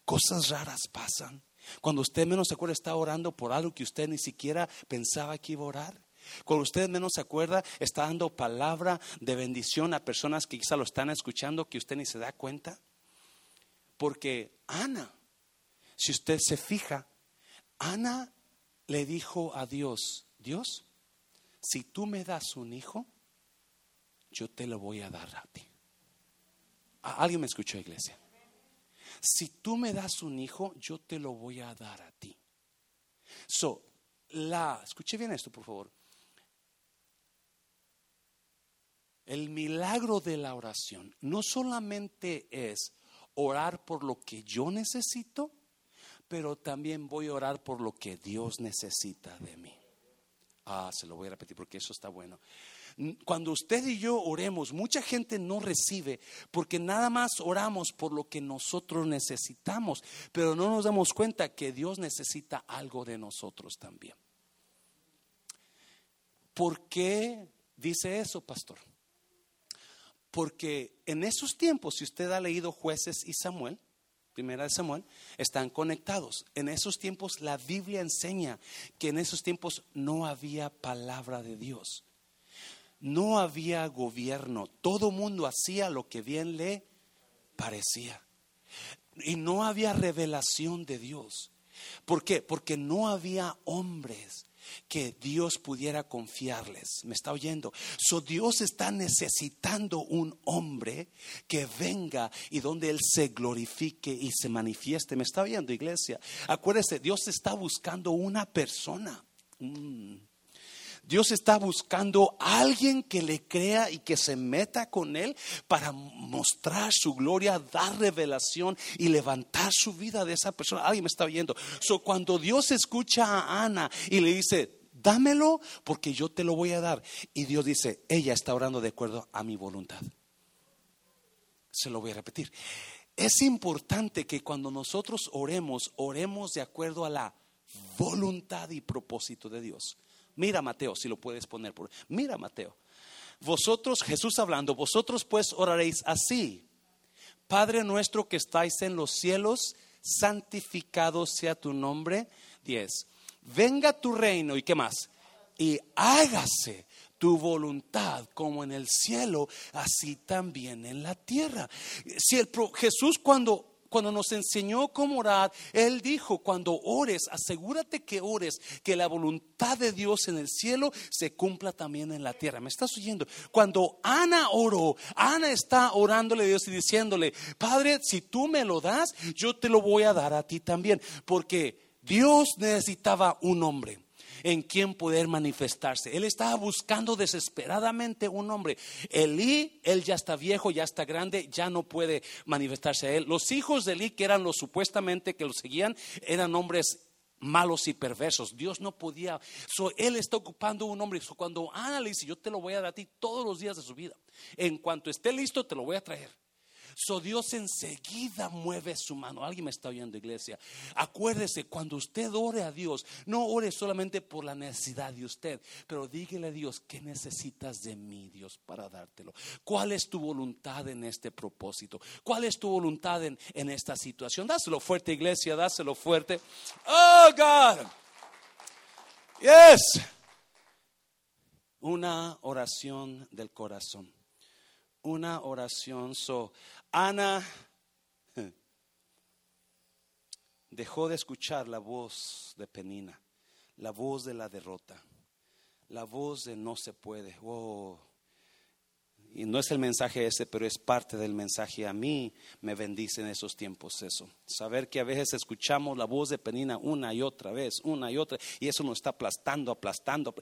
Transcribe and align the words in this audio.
Cosas 0.05 0.49
raras 0.49 0.89
pasan. 0.91 1.43
Cuando 1.81 2.03
usted 2.03 2.27
menos 2.27 2.49
se 2.49 2.55
acuerda, 2.55 2.73
está 2.73 2.95
orando 2.95 3.33
por 3.33 3.53
algo 3.53 3.75
que 3.75 3.83
usted 3.83 4.09
ni 4.09 4.19
siquiera 4.19 4.69
pensaba 4.89 5.39
que 5.39 5.53
iba 5.53 5.63
a 5.63 5.67
orar. 5.67 6.03
Cuando 6.45 6.63
usted 6.63 6.89
menos 6.89 7.13
se 7.15 7.21
acuerda, 7.21 7.65
está 7.79 8.03
dando 8.03 8.35
palabra 8.35 9.01
de 9.21 9.35
bendición 9.35 9.95
a 9.95 10.05
personas 10.05 10.47
que 10.47 10.59
quizá 10.59 10.77
lo 10.77 10.85
están 10.85 11.11
escuchando 11.11 11.69
que 11.69 11.79
usted 11.79 11.97
ni 11.97 12.07
se 12.07 12.19
da 12.19 12.33
cuenta. 12.33 12.79
Porque 14.01 14.63
Ana, 14.67 15.13
si 15.95 16.13
usted 16.13 16.39
se 16.41 16.57
fija, 16.57 17.07
Ana 17.79 18.33
le 18.87 19.05
dijo 19.05 19.55
a 19.55 19.67
Dios, 19.67 20.27
Dios, 20.39 20.87
si 21.61 21.83
tú 21.83 22.07
me 22.07 22.25
das 22.25 22.57
un 22.57 22.73
hijo, 22.73 23.05
yo 24.31 24.49
te 24.49 24.67
lo 24.67 24.79
voy 24.79 25.03
a 25.03 25.11
dar 25.11 25.29
a 25.37 25.43
ti. 25.53 25.69
¿Alguien 27.03 27.43
me 27.43 27.47
escuchó, 27.47 27.77
iglesia? 27.77 28.19
Si 29.21 29.49
tú 29.61 29.77
me 29.77 29.93
das 29.93 30.23
un 30.23 30.39
hijo, 30.39 30.73
yo 30.77 30.99
te 31.01 31.19
lo 31.19 31.35
voy 31.35 31.61
a 31.61 31.75
dar 31.75 32.01
a 32.01 32.11
ti. 32.13 32.35
So, 33.47 33.85
la, 34.31 34.81
escuche 34.83 35.19
bien 35.19 35.33
esto, 35.33 35.53
por 35.53 35.67
favor. 35.67 35.93
El 39.27 39.51
milagro 39.51 40.21
de 40.21 40.39
la 40.39 40.55
oración 40.55 41.15
no 41.21 41.43
solamente 41.43 42.49
es 42.51 42.95
orar 43.35 43.85
por 43.85 44.05
lo 44.05 44.21
que 44.21 44.43
yo 44.43 44.71
necesito, 44.71 45.51
pero 46.29 46.57
también 46.57 47.09
voy 47.09 47.29
a 47.29 47.35
orar 47.35 47.63
por 47.63 47.81
lo 47.81 47.93
que 47.93 48.17
Dios 48.17 48.61
necesita 48.61 49.37
de 49.39 49.57
mí. 49.57 49.75
Ah, 50.67 50.91
se 50.93 51.07
lo 51.07 51.17
voy 51.17 51.27
a 51.27 51.31
repetir 51.31 51.57
porque 51.57 51.79
eso 51.79 51.93
está 51.93 52.09
bueno. 52.09 52.39
Cuando 53.25 53.53
usted 53.53 53.87
y 53.87 53.99
yo 53.99 54.21
oremos, 54.21 54.73
mucha 54.73 55.01
gente 55.01 55.39
no 55.39 55.59
recibe 55.59 56.21
porque 56.51 56.79
nada 56.79 57.09
más 57.09 57.41
oramos 57.41 57.93
por 57.93 58.13
lo 58.13 58.29
que 58.29 58.41
nosotros 58.41 59.07
necesitamos, 59.07 60.05
pero 60.33 60.55
no 60.55 60.69
nos 60.69 60.85
damos 60.85 61.13
cuenta 61.13 61.55
que 61.55 61.73
Dios 61.73 61.99
necesita 61.99 62.65
algo 62.67 63.05
de 63.05 63.17
nosotros 63.17 63.79
también. 63.79 64.15
¿Por 66.53 66.89
qué 66.89 67.49
dice 67.77 68.21
eso, 68.21 68.41
pastor? 68.41 68.79
Porque 70.31 70.93
en 71.07 71.25
esos 71.25 71.57
tiempos, 71.57 71.97
si 71.97 72.05
usted 72.05 72.31
ha 72.33 72.41
leído 72.41 72.73
jueces 72.73 73.27
y 73.27 73.33
Samuel, 73.33 73.79
primera 74.33 74.65
de 74.65 74.71
Samuel, 74.71 75.05
están 75.39 75.71
conectados. 75.71 76.45
En 76.55 76.69
esos 76.69 76.99
tiempos 76.99 77.41
la 77.41 77.57
Biblia 77.57 78.01
enseña 78.01 78.59
que 78.99 79.09
en 79.09 79.19
esos 79.19 79.43
tiempos 79.43 79.83
no 79.93 80.27
había 80.27 80.71
palabra 80.71 81.43
de 81.43 81.57
Dios. 81.57 82.05
No 83.01 83.39
había 83.39 83.87
gobierno. 83.87 84.67
Todo 84.81 85.11
mundo 85.11 85.47
hacía 85.47 85.91
lo 85.91 86.09
que 86.09 86.23
bien 86.23 86.57
le 86.57 86.87
parecía. 87.57 88.23
Y 89.25 89.37
no 89.37 89.65
había 89.65 89.93
revelación 89.93 90.85
de 90.85 90.99
Dios. 90.99 91.51
¿Por 92.05 92.25
qué? 92.25 92.41
Porque 92.43 92.77
no 92.77 93.09
había 93.09 93.57
hombres 93.65 94.47
que 94.89 95.15
Dios 95.21 95.59
pudiera 95.59 96.05
confiarles. 96.05 97.01
¿Me 97.05 97.15
está 97.15 97.33
oyendo? 97.33 97.73
So 97.99 98.21
Dios 98.21 98.61
está 98.61 98.91
necesitando 98.91 100.01
un 100.01 100.39
hombre 100.45 101.09
que 101.47 101.67
venga 101.79 102.31
y 102.51 102.61
donde 102.61 102.91
Él 102.91 102.99
se 103.03 103.29
glorifique 103.29 104.13
y 104.13 104.31
se 104.33 104.49
manifieste. 104.49 105.17
¿Me 105.17 105.25
está 105.25 105.43
oyendo, 105.43 105.73
iglesia? 105.73 106.21
Acuérdese, 106.49 106.99
Dios 106.99 107.29
está 107.29 107.55
buscando 107.55 108.11
una 108.13 108.47
persona. 108.47 109.25
Mm. 109.59 110.30
Dios 111.11 111.33
está 111.33 111.59
buscando 111.59 112.37
a 112.39 112.61
alguien 112.61 113.03
que 113.03 113.21
le 113.21 113.43
crea 113.43 113.91
y 113.91 113.99
que 113.99 114.17
se 114.17 114.37
meta 114.37 114.89
con 114.89 115.17
él 115.17 115.37
para 115.67 115.91
mostrar 115.91 116.93
su 116.93 117.17
gloria, 117.17 117.59
dar 117.59 117.99
revelación 117.99 118.79
y 118.97 119.09
levantar 119.09 119.73
su 119.73 119.93
vida 119.93 120.25
de 120.25 120.35
esa 120.35 120.53
persona. 120.53 120.83
Alguien 120.83 121.03
me 121.03 121.09
está 121.09 121.27
viendo. 121.27 121.57
So, 121.81 121.99
cuando 121.99 122.39
Dios 122.39 122.71
escucha 122.71 123.25
a 123.25 123.65
Ana 123.65 123.91
y 124.09 124.21
le 124.21 124.35
dice, 124.35 124.83
dámelo 124.93 125.61
porque 125.83 126.13
yo 126.13 126.29
te 126.29 126.45
lo 126.45 126.55
voy 126.55 126.71
a 126.71 126.81
dar. 126.81 127.03
Y 127.35 127.45
Dios 127.45 127.65
dice, 127.65 128.05
ella 128.09 128.33
está 128.33 128.55
orando 128.55 128.81
de 128.81 128.91
acuerdo 128.91 129.29
a 129.33 129.43
mi 129.43 129.57
voluntad. 129.57 130.01
Se 131.73 131.91
lo 131.91 132.01
voy 132.01 132.13
a 132.13 132.15
repetir. 132.15 132.53
Es 133.17 133.43
importante 133.43 134.29
que 134.29 134.45
cuando 134.45 134.71
nosotros 134.71 135.23
oremos, 135.33 135.91
oremos 135.97 136.53
de 136.53 136.61
acuerdo 136.61 137.05
a 137.05 137.11
la 137.11 137.35
voluntad 137.99 138.71
y 138.71 138.81
propósito 138.81 139.49
de 139.49 139.61
Dios. 139.61 139.97
Mira 140.41 140.63
Mateo, 140.63 140.97
si 140.97 141.07
lo 141.07 141.19
puedes 141.19 141.47
poner 141.47 141.75
por. 141.75 141.91
Mira 142.09 142.39
Mateo. 142.39 142.75
Vosotros, 143.41 144.03
Jesús 144.03 144.39
hablando, 144.39 144.75
vosotros 144.75 145.23
pues 145.23 145.53
oraréis 145.55 146.03
así. 146.07 146.65
Padre 147.47 147.85
nuestro 147.85 148.27
que 148.27 148.39
estáis 148.39 148.81
en 148.81 148.97
los 148.97 149.11
cielos, 149.11 149.77
santificado 150.01 151.27
sea 151.27 151.55
tu 151.55 151.75
nombre. 151.75 152.27
10. 152.65 152.89
Venga 153.55 153.93
tu 153.93 154.15
reino 154.15 154.57
y 154.57 154.63
qué 154.63 154.75
más. 154.75 155.11
Y 155.59 155.79
hágase 155.95 156.87
tu 157.19 157.37
voluntad 157.37 158.27
como 158.33 158.65
en 158.65 158.73
el 158.73 158.89
cielo, 158.89 159.47
así 159.75 160.17
también 160.17 160.87
en 160.87 161.03
la 161.03 161.15
tierra. 161.15 161.69
Si 162.17 162.39
el 162.39 162.49
Jesús 162.75 163.19
cuando 163.23 163.70
cuando 163.91 164.11
nos 164.11 164.33
enseñó 164.33 164.89
cómo 164.89 165.19
orar, 165.19 165.53
Él 165.73 166.01
dijo, 166.01 166.39
cuando 166.39 166.81
ores, 166.83 167.25
asegúrate 167.31 168.05
que 168.05 168.21
ores, 168.23 168.61
que 168.83 168.97
la 168.97 169.09
voluntad 169.09 169.77
de 169.77 169.93
Dios 169.93 170.29
en 170.29 170.39
el 170.39 170.49
cielo 170.49 170.93
se 171.11 171.35
cumpla 171.35 171.73
también 171.73 172.13
en 172.13 172.23
la 172.23 172.33
tierra. 172.33 172.61
¿Me 172.61 172.69
estás 172.69 172.97
oyendo? 172.97 173.27
Cuando 173.51 174.01
Ana 174.03 174.49
oró, 174.51 174.97
Ana 175.17 175.51
está 175.51 175.93
orándole 175.93 176.45
a 176.45 176.47
Dios 176.47 176.67
y 176.69 176.71
diciéndole, 176.71 177.35
Padre, 177.59 177.99
si 178.03 178.23
tú 178.23 178.49
me 178.49 178.65
lo 178.65 178.81
das, 178.81 179.11
yo 179.35 179.57
te 179.57 179.69
lo 179.69 179.83
voy 179.83 180.05
a 180.05 180.15
dar 180.15 180.33
a 180.33 180.47
ti 180.47 180.61
también, 180.61 181.01
porque 181.25 181.99
Dios 182.01 182.51
necesitaba 182.59 183.39
un 183.43 183.63
hombre 183.63 184.10
en 184.43 184.63
quien 184.63 184.95
poder 184.95 185.29
manifestarse. 185.29 186.17
Él 186.17 186.25
estaba 186.25 186.55
buscando 186.57 187.17
desesperadamente 187.17 188.29
un 188.29 188.51
hombre. 188.51 188.77
Elí, 189.11 189.81
él 189.83 190.05
ya 190.05 190.15
está 190.15 190.37
viejo, 190.37 190.71
ya 190.71 190.85
está 190.85 191.05
grande, 191.05 191.49
ya 191.51 191.71
no 191.71 191.83
puede 191.83 192.23
manifestarse 192.45 193.07
a 193.07 193.13
él. 193.13 193.25
Los 193.27 193.53
hijos 193.53 193.85
de 193.85 193.93
Elí, 193.93 194.11
que 194.11 194.25
eran 194.25 194.45
los 194.45 194.57
supuestamente 194.57 195.35
que 195.35 195.45
lo 195.45 195.53
seguían, 195.53 195.97
eran 196.23 196.55
hombres 196.55 197.11
malos 197.41 197.89
y 197.89 197.95
perversos. 197.95 198.57
Dios 198.57 198.81
no 198.81 198.93
podía. 198.93 199.41
él 199.97 200.17
está 200.17 200.37
ocupando 200.37 200.85
un 200.87 201.01
hombre. 201.01 201.21
cuando 201.37 201.71
Ana 201.75 202.01
le 202.01 202.11
dice, 202.11 202.27
yo 202.27 202.37
te 202.37 202.51
lo 202.51 202.61
voy 202.61 202.75
a 202.75 202.77
dar 202.77 202.87
a 202.87 202.95
ti 202.95 203.09
todos 203.19 203.45
los 203.45 203.59
días 203.59 203.77
de 203.77 203.83
su 203.83 203.95
vida. 203.95 204.15
En 204.57 204.79
cuanto 204.79 205.11
esté 205.11 205.33
listo, 205.33 205.65
te 205.67 205.75
lo 205.75 205.83
voy 205.83 205.97
a 205.97 206.05
traer. 206.05 206.31
So 207.03 207.19
Dios 207.19 207.55
enseguida 207.55 208.51
mueve 208.51 208.95
su 208.95 209.15
mano. 209.15 209.43
Alguien 209.43 209.65
me 209.65 209.71
está 209.71 209.89
oyendo, 209.89 210.19
iglesia. 210.19 210.59
Acuérdese, 210.97 211.65
cuando 211.65 211.97
usted 211.97 212.31
ore 212.35 212.63
a 212.63 212.71
Dios, 212.71 213.07
no 213.25 213.47
ore 213.47 213.73
solamente 213.73 214.21
por 214.21 214.45
la 214.45 214.55
necesidad 214.55 215.15
de 215.15 215.25
usted, 215.25 215.63
pero 215.87 216.07
dígale 216.07 216.49
a 216.49 216.51
Dios, 216.51 216.81
¿qué 216.81 217.01
necesitas 217.01 217.81
de 217.81 217.97
mí, 217.97 218.29
Dios, 218.29 218.59
para 218.67 218.91
dártelo? 218.91 219.33
¿Cuál 219.65 219.93
es 219.93 220.11
tu 220.11 220.21
voluntad 220.21 220.87
en 220.89 221.05
este 221.05 221.31
propósito? 221.31 221.99
¿Cuál 222.23 222.45
es 222.45 222.59
tu 222.59 222.69
voluntad 222.69 223.25
en, 223.25 223.39
en 223.55 223.71
esta 223.71 223.97
situación? 223.97 224.47
Dáselo 224.47 224.79
fuerte, 224.79 225.15
iglesia, 225.15 225.57
dáselo 225.57 225.95
fuerte. 225.95 226.39
Oh, 226.87 227.31
God. 227.35 227.87
Yes. 229.41 229.81
Una 231.81 232.37
oración 232.43 233.27
del 233.31 233.51
corazón. 233.53 234.13
Una 235.03 235.41
oración. 235.41 236.15
So, 236.15 236.53
Ana 236.93 237.47
dejó 240.71 241.09
de 241.09 241.15
escuchar 241.15 241.69
la 241.69 241.79
voz 241.79 242.55
de 242.57 242.67
Penina, 242.67 243.21
la 243.77 243.93
voz 243.93 244.25
de 244.25 244.35
la 244.35 244.49
derrota, 244.49 245.03
la 245.89 246.05
voz 246.05 246.45
de 246.45 246.57
no 246.57 246.75
se 246.75 246.93
puede. 246.93 247.37
Oh. 247.43 248.10
Y 249.33 249.45
no 249.45 249.61
es 249.61 249.71
el 249.71 249.79
mensaje 249.79 250.27
ese, 250.27 250.45
pero 250.47 250.67
es 250.67 250.79
parte 250.79 251.17
del 251.17 251.35
mensaje. 251.35 251.87
A 251.87 251.93
mí 251.93 252.33
me 252.61 252.75
bendice 252.75 253.21
en 253.21 253.29
esos 253.29 253.57
tiempos 253.57 254.03
eso. 254.03 254.29
Saber 254.45 254.89
que 254.89 255.01
a 255.01 255.05
veces 255.05 255.35
escuchamos 255.35 255.97
la 255.97 256.05
voz 256.05 256.31
de 256.31 256.39
Penina 256.39 256.77
una 256.77 257.15
y 257.15 257.23
otra 257.23 257.53
vez, 257.53 257.81
una 257.85 258.11
y 258.11 258.17
otra, 258.17 258.39
y 258.59 258.69
eso 258.69 258.83
nos 258.83 258.99
está 258.99 259.11
aplastando, 259.11 259.71
aplastando. 259.71 260.35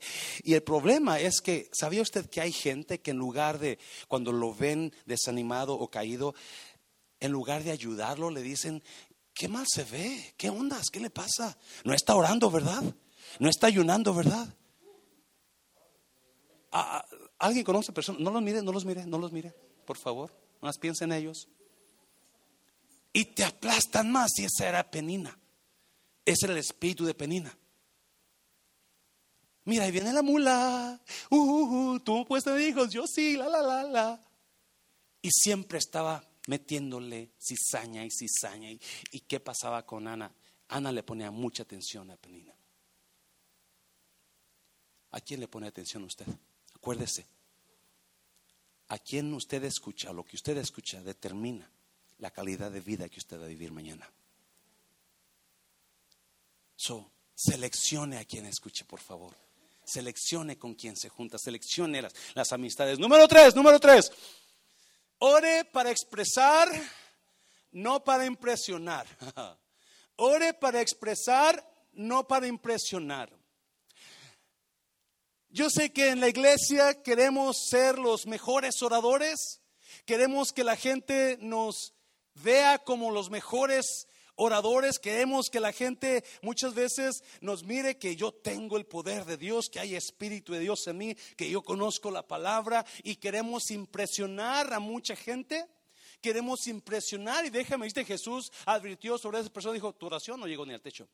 Y 0.42 0.54
el 0.54 0.62
problema 0.62 1.20
es 1.20 1.40
que, 1.40 1.68
¿sabía 1.72 2.00
usted 2.00 2.30
que 2.30 2.40
hay 2.40 2.52
gente 2.52 3.00
que 3.00 3.10
en 3.10 3.18
lugar 3.18 3.58
de, 3.58 3.78
cuando 4.08 4.32
lo 4.32 4.54
ven 4.54 4.94
desanimado 5.04 5.74
o 5.74 5.90
caído, 5.90 6.34
en 7.20 7.32
lugar 7.32 7.64
de 7.64 7.72
ayudarlo, 7.72 8.30
le 8.30 8.42
dicen, 8.42 8.82
¿qué 9.34 9.48
mal 9.48 9.66
se 9.68 9.84
ve? 9.84 10.34
¿Qué 10.36 10.48
ondas? 10.48 10.88
¿Qué 10.90 11.00
le 11.00 11.10
pasa? 11.10 11.58
No 11.84 11.92
está 11.92 12.14
orando, 12.14 12.50
¿verdad? 12.50 12.82
No 13.38 13.50
está 13.50 13.66
ayunando, 13.66 14.14
¿verdad? 14.14 14.48
Ah, 16.70 16.98
ah, 16.98 17.16
¿Alguien 17.38 17.64
conoce 17.64 17.92
personas? 17.92 18.20
No 18.20 18.30
los 18.30 18.42
mire, 18.42 18.62
no 18.62 18.72
los 18.72 18.84
mire, 18.84 19.06
no 19.06 19.18
los 19.18 19.32
mire, 19.32 19.54
por 19.84 19.96
favor. 19.96 20.30
No 20.60 20.66
más 20.66 20.78
piensen 20.78 21.12
en 21.12 21.18
ellos. 21.18 21.48
Y 23.12 23.26
te 23.26 23.44
aplastan 23.44 24.10
más 24.10 24.38
y 24.38 24.44
esa 24.44 24.68
era 24.68 24.90
Penina. 24.90 25.38
Ese 26.24 26.46
era 26.46 26.52
el 26.52 26.58
espíritu 26.58 27.04
de 27.04 27.14
Penina. 27.14 27.56
Mira, 29.64 29.84
ahí 29.84 29.90
viene 29.92 30.12
la 30.12 30.22
mula. 30.22 31.00
Uh, 31.30 31.36
uh, 31.36 31.92
uh 31.94 32.00
tú 32.00 32.24
puedes 32.26 32.44
tener 32.44 32.60
hijos, 32.60 32.90
yo 32.90 33.06
sí, 33.06 33.36
la, 33.36 33.48
la, 33.48 33.62
la, 33.62 33.82
la. 33.84 34.20
Y 35.22 35.30
siempre 35.30 35.78
estaba 35.78 36.26
metiéndole 36.48 37.32
cizaña 37.38 38.04
y 38.04 38.10
cizaña. 38.10 38.70
¿Y, 38.70 38.80
y 39.12 39.20
qué 39.20 39.40
pasaba 39.40 39.84
con 39.84 40.08
Ana? 40.08 40.34
Ana 40.68 40.90
le 40.90 41.02
ponía 41.02 41.30
mucha 41.30 41.62
atención 41.62 42.10
a 42.10 42.16
Penina. 42.16 42.54
¿A 45.10 45.20
quién 45.20 45.40
le 45.40 45.48
pone 45.48 45.66
atención 45.66 46.04
usted? 46.04 46.26
Acuérdese, 46.80 47.26
a 48.88 48.98
quién 48.98 49.34
usted 49.34 49.62
escucha, 49.64 50.12
lo 50.12 50.24
que 50.24 50.36
usted 50.36 50.56
escucha 50.56 51.02
determina 51.02 51.70
la 52.18 52.30
calidad 52.30 52.70
de 52.70 52.80
vida 52.80 53.08
que 53.08 53.18
usted 53.18 53.38
va 53.38 53.44
a 53.44 53.48
vivir 53.48 53.72
mañana. 53.72 54.10
So, 56.76 57.10
seleccione 57.34 58.18
a 58.18 58.24
quien 58.24 58.46
escuche, 58.46 58.84
por 58.84 59.00
favor. 59.00 59.34
Seleccione 59.84 60.58
con 60.58 60.74
quien 60.74 60.96
se 60.96 61.08
junta, 61.08 61.38
seleccione 61.38 62.02
las, 62.02 62.14
las 62.34 62.52
amistades. 62.52 62.98
Número 62.98 63.26
tres, 63.26 63.54
número 63.54 63.80
tres. 63.80 64.12
Ore 65.18 65.64
para 65.64 65.90
expresar, 65.90 66.68
no 67.72 68.04
para 68.04 68.24
impresionar. 68.26 69.06
Ore 70.16 70.54
para 70.54 70.80
expresar, 70.80 71.64
no 71.92 72.26
para 72.26 72.46
impresionar. 72.46 73.37
Yo 75.58 75.70
sé 75.70 75.90
que 75.90 76.10
en 76.10 76.20
la 76.20 76.28
iglesia 76.28 77.02
queremos 77.02 77.66
ser 77.68 77.98
los 77.98 78.28
mejores 78.28 78.80
oradores, 78.80 79.60
queremos 80.04 80.52
que 80.52 80.62
la 80.62 80.76
gente 80.76 81.36
nos 81.40 81.94
vea 82.34 82.78
como 82.78 83.10
los 83.10 83.28
mejores 83.28 84.06
oradores, 84.36 85.00
queremos 85.00 85.50
que 85.50 85.58
la 85.58 85.72
gente 85.72 86.22
muchas 86.42 86.74
veces 86.74 87.24
nos 87.40 87.64
mire 87.64 87.98
que 87.98 88.14
yo 88.14 88.30
tengo 88.30 88.76
el 88.76 88.86
poder 88.86 89.24
de 89.24 89.36
Dios, 89.36 89.68
que 89.68 89.80
hay 89.80 89.96
espíritu 89.96 90.52
de 90.52 90.60
Dios 90.60 90.86
en 90.86 90.96
mí, 90.96 91.16
que 91.36 91.50
yo 91.50 91.60
conozco 91.62 92.12
la 92.12 92.24
palabra 92.24 92.86
y 93.02 93.16
queremos 93.16 93.72
impresionar 93.72 94.72
a 94.72 94.78
mucha 94.78 95.16
gente. 95.16 95.66
Queremos 96.20 96.68
impresionar 96.68 97.44
y 97.46 97.50
déjame, 97.50 97.86
dice 97.86 98.04
Jesús 98.04 98.52
advirtió 98.64 99.18
sobre 99.18 99.40
esa 99.40 99.50
persona, 99.50 99.74
dijo, 99.74 99.92
tu 99.92 100.06
oración 100.06 100.38
no 100.38 100.46
llegó 100.46 100.64
ni 100.64 100.74
al 100.74 100.82
techo. 100.82 101.08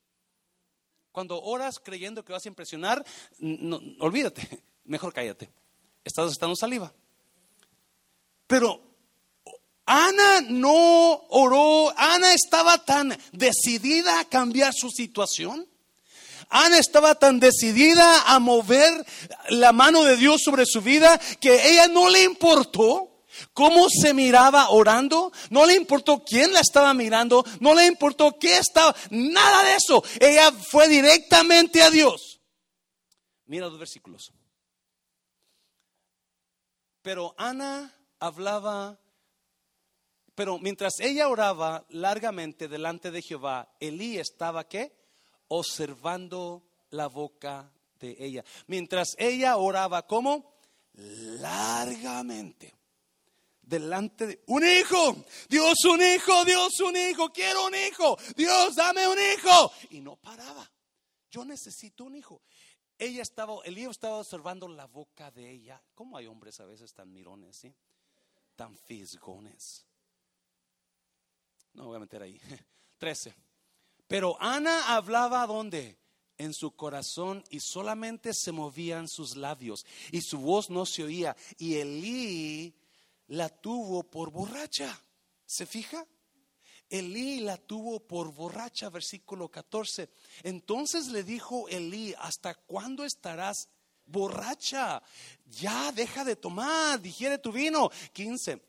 Cuando 1.15 1.41
oras 1.41 1.79
creyendo 1.79 2.25
que 2.25 2.33
vas 2.33 2.45
a 2.45 2.49
impresionar, 2.49 3.07
no, 3.39 3.81
olvídate, 4.01 4.49
mejor 4.85 5.13
cállate. 5.13 5.49
Estás 6.03 6.33
estando 6.33 6.57
saliva. 6.57 6.93
Pero 8.49 8.83
Ana 9.87 10.41
no 10.49 11.25
oró, 11.29 11.97
Ana 11.97 12.35
estaba 12.35 12.85
tan 12.85 13.17
decidida 13.31 14.19
a 14.19 14.25
cambiar 14.25 14.73
su 14.75 14.91
situación. 14.91 15.69
Ana 16.49 16.79
estaba 16.79 17.15
tan 17.15 17.39
decidida 17.39 18.35
a 18.35 18.41
mover 18.41 19.07
la 19.51 19.71
mano 19.71 20.03
de 20.03 20.17
Dios 20.17 20.43
sobre 20.43 20.67
su 20.67 20.81
vida 20.81 21.21
que 21.39 21.71
ella 21.71 21.87
no 21.87 22.09
le 22.09 22.25
importó 22.25 23.14
cómo 23.53 23.89
se 23.89 24.15
miraba 24.15 24.71
orando, 24.71 25.33
no 25.51 25.67
le 25.67 25.75
importó 25.75 26.23
quién 26.25 26.53
la 26.53 26.61
estaba 26.61 26.95
mirando, 26.95 27.45
no 27.61 27.75
le 27.75 27.87
importó 27.87 28.39
qué 28.39 28.59
estaba, 28.59 28.95
nada 29.11 29.65
de 29.65 29.75
eso. 29.75 30.03
Ella 30.21 30.53
fue 30.53 30.89
directamente 30.89 31.83
a 31.83 31.91
Dios. 31.91 32.41
Mira 33.47 33.69
los 33.69 33.79
versículos. 33.79 34.33
Pero 37.03 37.35
Ana 37.37 37.95
hablaba, 38.19 38.99
pero 40.35 40.59
mientras 40.59 41.01
ella 41.01 41.29
oraba 41.29 41.85
largamente 41.91 42.69
delante 42.69 43.11
de 43.11 43.21
Jehová, 43.21 43.69
Elí 43.79 44.19
estaba 44.19 44.67
qué? 44.67 44.97
Observando 45.49 46.67
la 46.91 47.09
boca 47.09 47.71
de 48.01 48.17
ella. 48.19 48.45
Mientras 48.67 49.15
ella 49.19 49.57
oraba, 49.59 50.07
¿cómo? 50.07 50.55
Largamente. 50.95 52.75
Delante 53.67 54.27
de 54.27 54.43
un 54.47 54.65
hijo, 54.65 55.25
Dios 55.49 55.85
un 55.85 56.03
hijo, 56.03 56.45
Dios 56.45 56.81
un 56.81 56.97
hijo, 56.97 57.33
quiero 57.33 57.67
un 57.67 57.75
hijo, 57.75 58.17
Dios 58.37 58.77
dame 58.77 59.09
un 59.09 59.19
hijo. 59.19 59.73
Y 59.91 60.01
no 60.01 60.17
paraba. 60.17 60.71
Yo 61.31 61.45
necesito 61.45 62.05
un 62.05 62.15
hijo. 62.15 62.43
Ella 62.99 63.23
estaba, 63.23 63.55
el 63.65 63.77
hijo 63.77 63.91
estaba 63.91 64.19
observando 64.19 64.69
la 64.69 64.87
boca 64.87 65.31
de 65.31 65.51
ella. 65.51 65.83
¿Cómo 65.95 66.17
hay 66.17 66.27
hombres 66.27 66.61
a 66.61 66.65
veces 66.65 66.93
tan 66.93 67.13
mirones, 67.13 67.57
¿sí? 67.57 67.75
tan 68.55 68.77
fisgones? 68.77 69.85
No 71.73 71.87
voy 71.87 71.97
a 71.97 72.01
meter 72.01 72.23
ahí. 72.23 72.41
13. 72.99 73.35
Pero 74.07 74.41
Ana 74.41 74.95
hablaba 74.95 75.47
dónde? 75.47 75.99
En 76.37 76.53
su 76.53 76.75
corazón 76.75 77.45
y 77.49 77.61
solamente 77.61 78.35
se 78.35 78.51
movían 78.51 79.07
sus 79.07 79.37
labios 79.37 79.87
y 80.11 80.21
su 80.21 80.39
voz 80.39 80.69
no 80.69 80.85
se 80.85 81.05
oía. 81.05 81.37
Y 81.59 81.77
Elí 81.77 82.75
la 83.29 83.49
tuvo 83.49 84.03
por 84.03 84.31
borracha. 84.31 85.01
¿Se 85.47 85.67
fija? 85.67 86.07
Elí 86.91 87.41
la 87.41 87.57
tuvo 87.57 88.01
por 88.01 88.33
borracha, 88.33 88.91
versículo 88.91 89.49
14. 89.49 90.09
Entonces 90.43 91.09
le 91.09 91.23
dijo 91.23 91.69
Elí, 91.69 92.15
¿hasta 92.19 92.55
cuándo 92.55 93.05
estarás 93.05 93.69
borracha? 94.07 95.03
Ya 95.47 95.91
deja 95.93 96.25
de 96.25 96.37
tomar, 96.37 97.01
digiere 97.01 97.39
tu 97.39 97.53
vino. 97.53 97.91
15. 98.13 98.61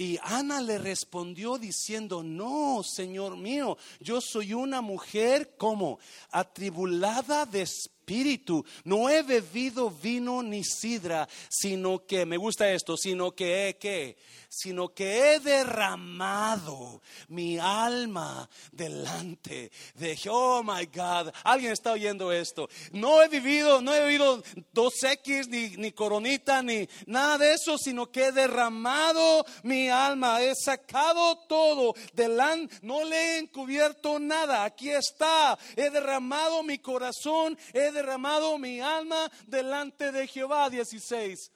Y 0.00 0.16
Ana 0.22 0.60
le 0.60 0.78
respondió 0.78 1.58
diciendo, 1.58 2.22
no, 2.22 2.84
Señor 2.84 3.36
mío, 3.36 3.76
yo 3.98 4.20
soy 4.20 4.54
una 4.54 4.80
mujer 4.80 5.56
como 5.56 5.98
atribulada 6.30 7.44
de 7.46 7.62
espíritu. 7.62 7.97
No 8.84 9.08
he 9.08 9.22
bebido 9.22 9.90
vino 9.90 10.42
ni 10.42 10.64
sidra, 10.64 11.28
sino 11.48 12.06
que, 12.06 12.24
me 12.24 12.36
gusta 12.36 12.70
esto, 12.70 12.96
sino 12.96 13.32
que 13.32 13.68
he 13.68 13.76
que 13.76 14.16
sino 14.48 14.88
que 14.88 15.34
he 15.34 15.40
derramado 15.40 17.02
mi 17.28 17.58
alma 17.58 18.48
delante 18.72 19.70
de 19.94 20.18
oh 20.30 20.62
my 20.62 20.86
God. 20.86 21.32
Alguien 21.44 21.72
está 21.72 21.92
oyendo 21.92 22.32
esto. 22.32 22.68
No 22.92 23.22
he 23.22 23.28
vivido, 23.28 23.82
no 23.82 23.94
he 23.94 24.04
vivido 24.06 24.42
dos 24.72 25.02
X 25.02 25.48
ni, 25.48 25.76
ni 25.76 25.92
coronita 25.92 26.62
ni 26.62 26.88
nada 27.06 27.38
de 27.38 27.54
eso, 27.54 27.76
sino 27.76 28.10
que 28.10 28.26
he 28.26 28.32
derramado 28.32 29.44
mi 29.62 29.88
alma, 29.88 30.42
he 30.42 30.54
sacado 30.54 31.36
todo 31.46 31.94
delante, 32.14 32.74
no 32.82 33.04
le 33.04 33.16
he 33.16 33.38
encubierto 33.38 34.18
nada. 34.18 34.64
Aquí 34.64 34.90
está, 34.90 35.58
he 35.76 35.90
derramado 35.90 36.62
mi 36.62 36.78
corazón, 36.78 37.58
he 37.72 37.90
derramado 37.92 37.97
mi 38.58 38.80
alma 38.80 39.30
delante 39.46 40.12
de 40.12 40.26
Jehová 40.26 40.70
16 40.70 41.52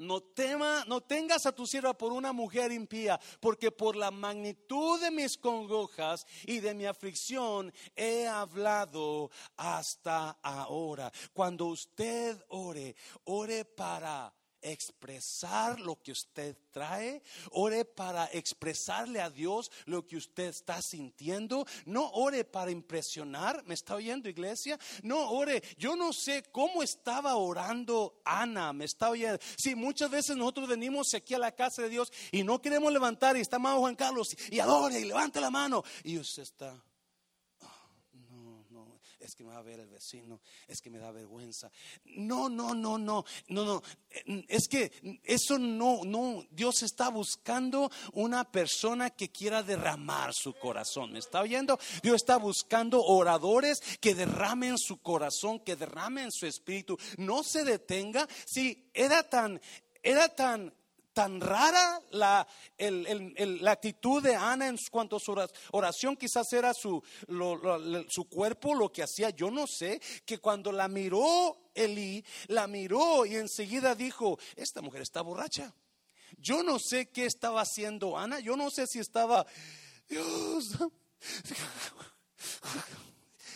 no 0.00 0.22
tema, 0.22 0.84
no 0.88 1.02
tengas 1.02 1.44
a 1.44 1.52
tu 1.52 1.66
sierva 1.66 1.92
por 1.92 2.12
una 2.12 2.32
mujer 2.32 2.72
impía, 2.72 3.20
porque 3.38 3.70
por 3.70 3.96
la 3.96 4.10
magnitud 4.10 4.98
de 5.00 5.10
mis 5.10 5.36
congojas 5.36 6.26
y 6.46 6.60
de 6.60 6.74
mi 6.74 6.86
aflicción 6.86 7.72
he 7.94 8.26
hablado 8.26 9.30
hasta 9.56 10.38
ahora. 10.42 11.12
Cuando 11.34 11.66
usted 11.66 12.42
ore, 12.48 12.96
ore 13.24 13.66
para 13.66 14.32
expresar 14.62 15.80
lo 15.80 16.00
que 16.00 16.12
usted 16.12 16.56
trae, 16.70 17.22
ore 17.52 17.84
para 17.84 18.26
expresarle 18.26 19.20
a 19.20 19.30
Dios 19.30 19.70
lo 19.86 20.06
que 20.06 20.16
usted 20.16 20.48
está 20.48 20.80
sintiendo, 20.82 21.66
no 21.86 22.10
ore 22.12 22.44
para 22.44 22.70
impresionar, 22.70 23.64
¿me 23.64 23.74
está 23.74 23.94
oyendo 23.94 24.28
iglesia? 24.28 24.78
No 25.02 25.30
ore, 25.30 25.62
yo 25.78 25.96
no 25.96 26.12
sé 26.12 26.44
cómo 26.50 26.82
estaba 26.82 27.36
orando 27.36 28.20
Ana, 28.24 28.72
¿me 28.72 28.84
está 28.84 29.10
oyendo? 29.10 29.38
Si 29.56 29.74
muchas 29.74 30.10
veces 30.10 30.36
nosotros 30.36 30.68
venimos 30.68 31.14
aquí 31.14 31.34
a 31.34 31.38
la 31.38 31.52
casa 31.52 31.82
de 31.82 31.88
Dios 31.88 32.12
y 32.30 32.42
no 32.42 32.60
queremos 32.60 32.92
levantar 32.92 33.36
y 33.36 33.40
está 33.40 33.56
amado 33.56 33.80
Juan 33.80 33.96
Carlos 33.96 34.36
y 34.50 34.58
adore 34.60 35.00
y 35.00 35.04
levanta 35.04 35.40
la 35.40 35.50
mano. 35.50 35.82
Y 36.04 36.18
usted 36.18 36.42
está 36.42 36.82
es 39.20 39.34
que 39.34 39.44
me 39.44 39.50
va 39.50 39.58
a 39.58 39.62
ver 39.62 39.80
el 39.80 39.88
vecino, 39.88 40.40
es 40.66 40.80
que 40.80 40.90
me 40.90 40.98
da 40.98 41.10
vergüenza. 41.12 41.70
No, 42.04 42.48
no, 42.48 42.74
no, 42.74 42.98
no, 42.98 43.24
no, 43.48 43.64
no. 43.64 43.82
Es 44.48 44.66
que 44.66 45.20
eso 45.24 45.58
no, 45.58 46.00
no. 46.04 46.44
Dios 46.50 46.82
está 46.82 47.10
buscando 47.10 47.90
una 48.14 48.50
persona 48.50 49.10
que 49.10 49.30
quiera 49.30 49.62
derramar 49.62 50.32
su 50.32 50.54
corazón. 50.54 51.12
¿Me 51.12 51.18
está 51.18 51.42
oyendo? 51.42 51.78
Dios 52.02 52.16
está 52.16 52.36
buscando 52.36 53.02
oradores 53.02 53.80
que 54.00 54.14
derramen 54.14 54.78
su 54.78 55.00
corazón, 55.02 55.60
que 55.60 55.76
derramen 55.76 56.32
su 56.32 56.46
espíritu. 56.46 56.96
No 57.18 57.42
se 57.42 57.64
detenga. 57.64 58.26
Si 58.46 58.90
era 58.94 59.28
tan, 59.28 59.60
era 60.02 60.28
tan 60.34 60.72
tan 61.12 61.40
rara 61.40 62.00
la, 62.10 62.46
la, 62.78 63.70
actitud 63.72 64.22
de 64.22 64.36
Ana 64.36 64.68
en 64.68 64.76
cuanto 64.90 65.16
a 65.16 65.20
su 65.20 65.34
oración, 65.72 66.16
quizás 66.16 66.52
era 66.52 66.72
su, 66.74 67.02
su 68.08 68.24
cuerpo 68.28 68.74
lo 68.74 68.92
que 68.92 69.02
hacía, 69.02 69.30
yo 69.30 69.50
no 69.50 69.66
sé, 69.66 70.00
que 70.24 70.38
cuando 70.38 70.72
la 70.72 70.88
miró 70.88 71.70
Elí, 71.74 72.24
la 72.48 72.66
miró 72.66 73.24
y 73.26 73.36
enseguida 73.36 73.94
dijo, 73.94 74.38
esta 74.56 74.82
mujer 74.82 75.02
está 75.02 75.22
borracha. 75.22 75.74
Yo 76.38 76.62
no 76.62 76.78
sé 76.78 77.08
qué 77.08 77.26
estaba 77.26 77.62
haciendo 77.62 78.16
Ana, 78.16 78.40
yo 78.40 78.56
no 78.56 78.70
sé 78.70 78.86
si 78.86 78.98
estaba, 78.98 79.46
Dios, 80.08 80.76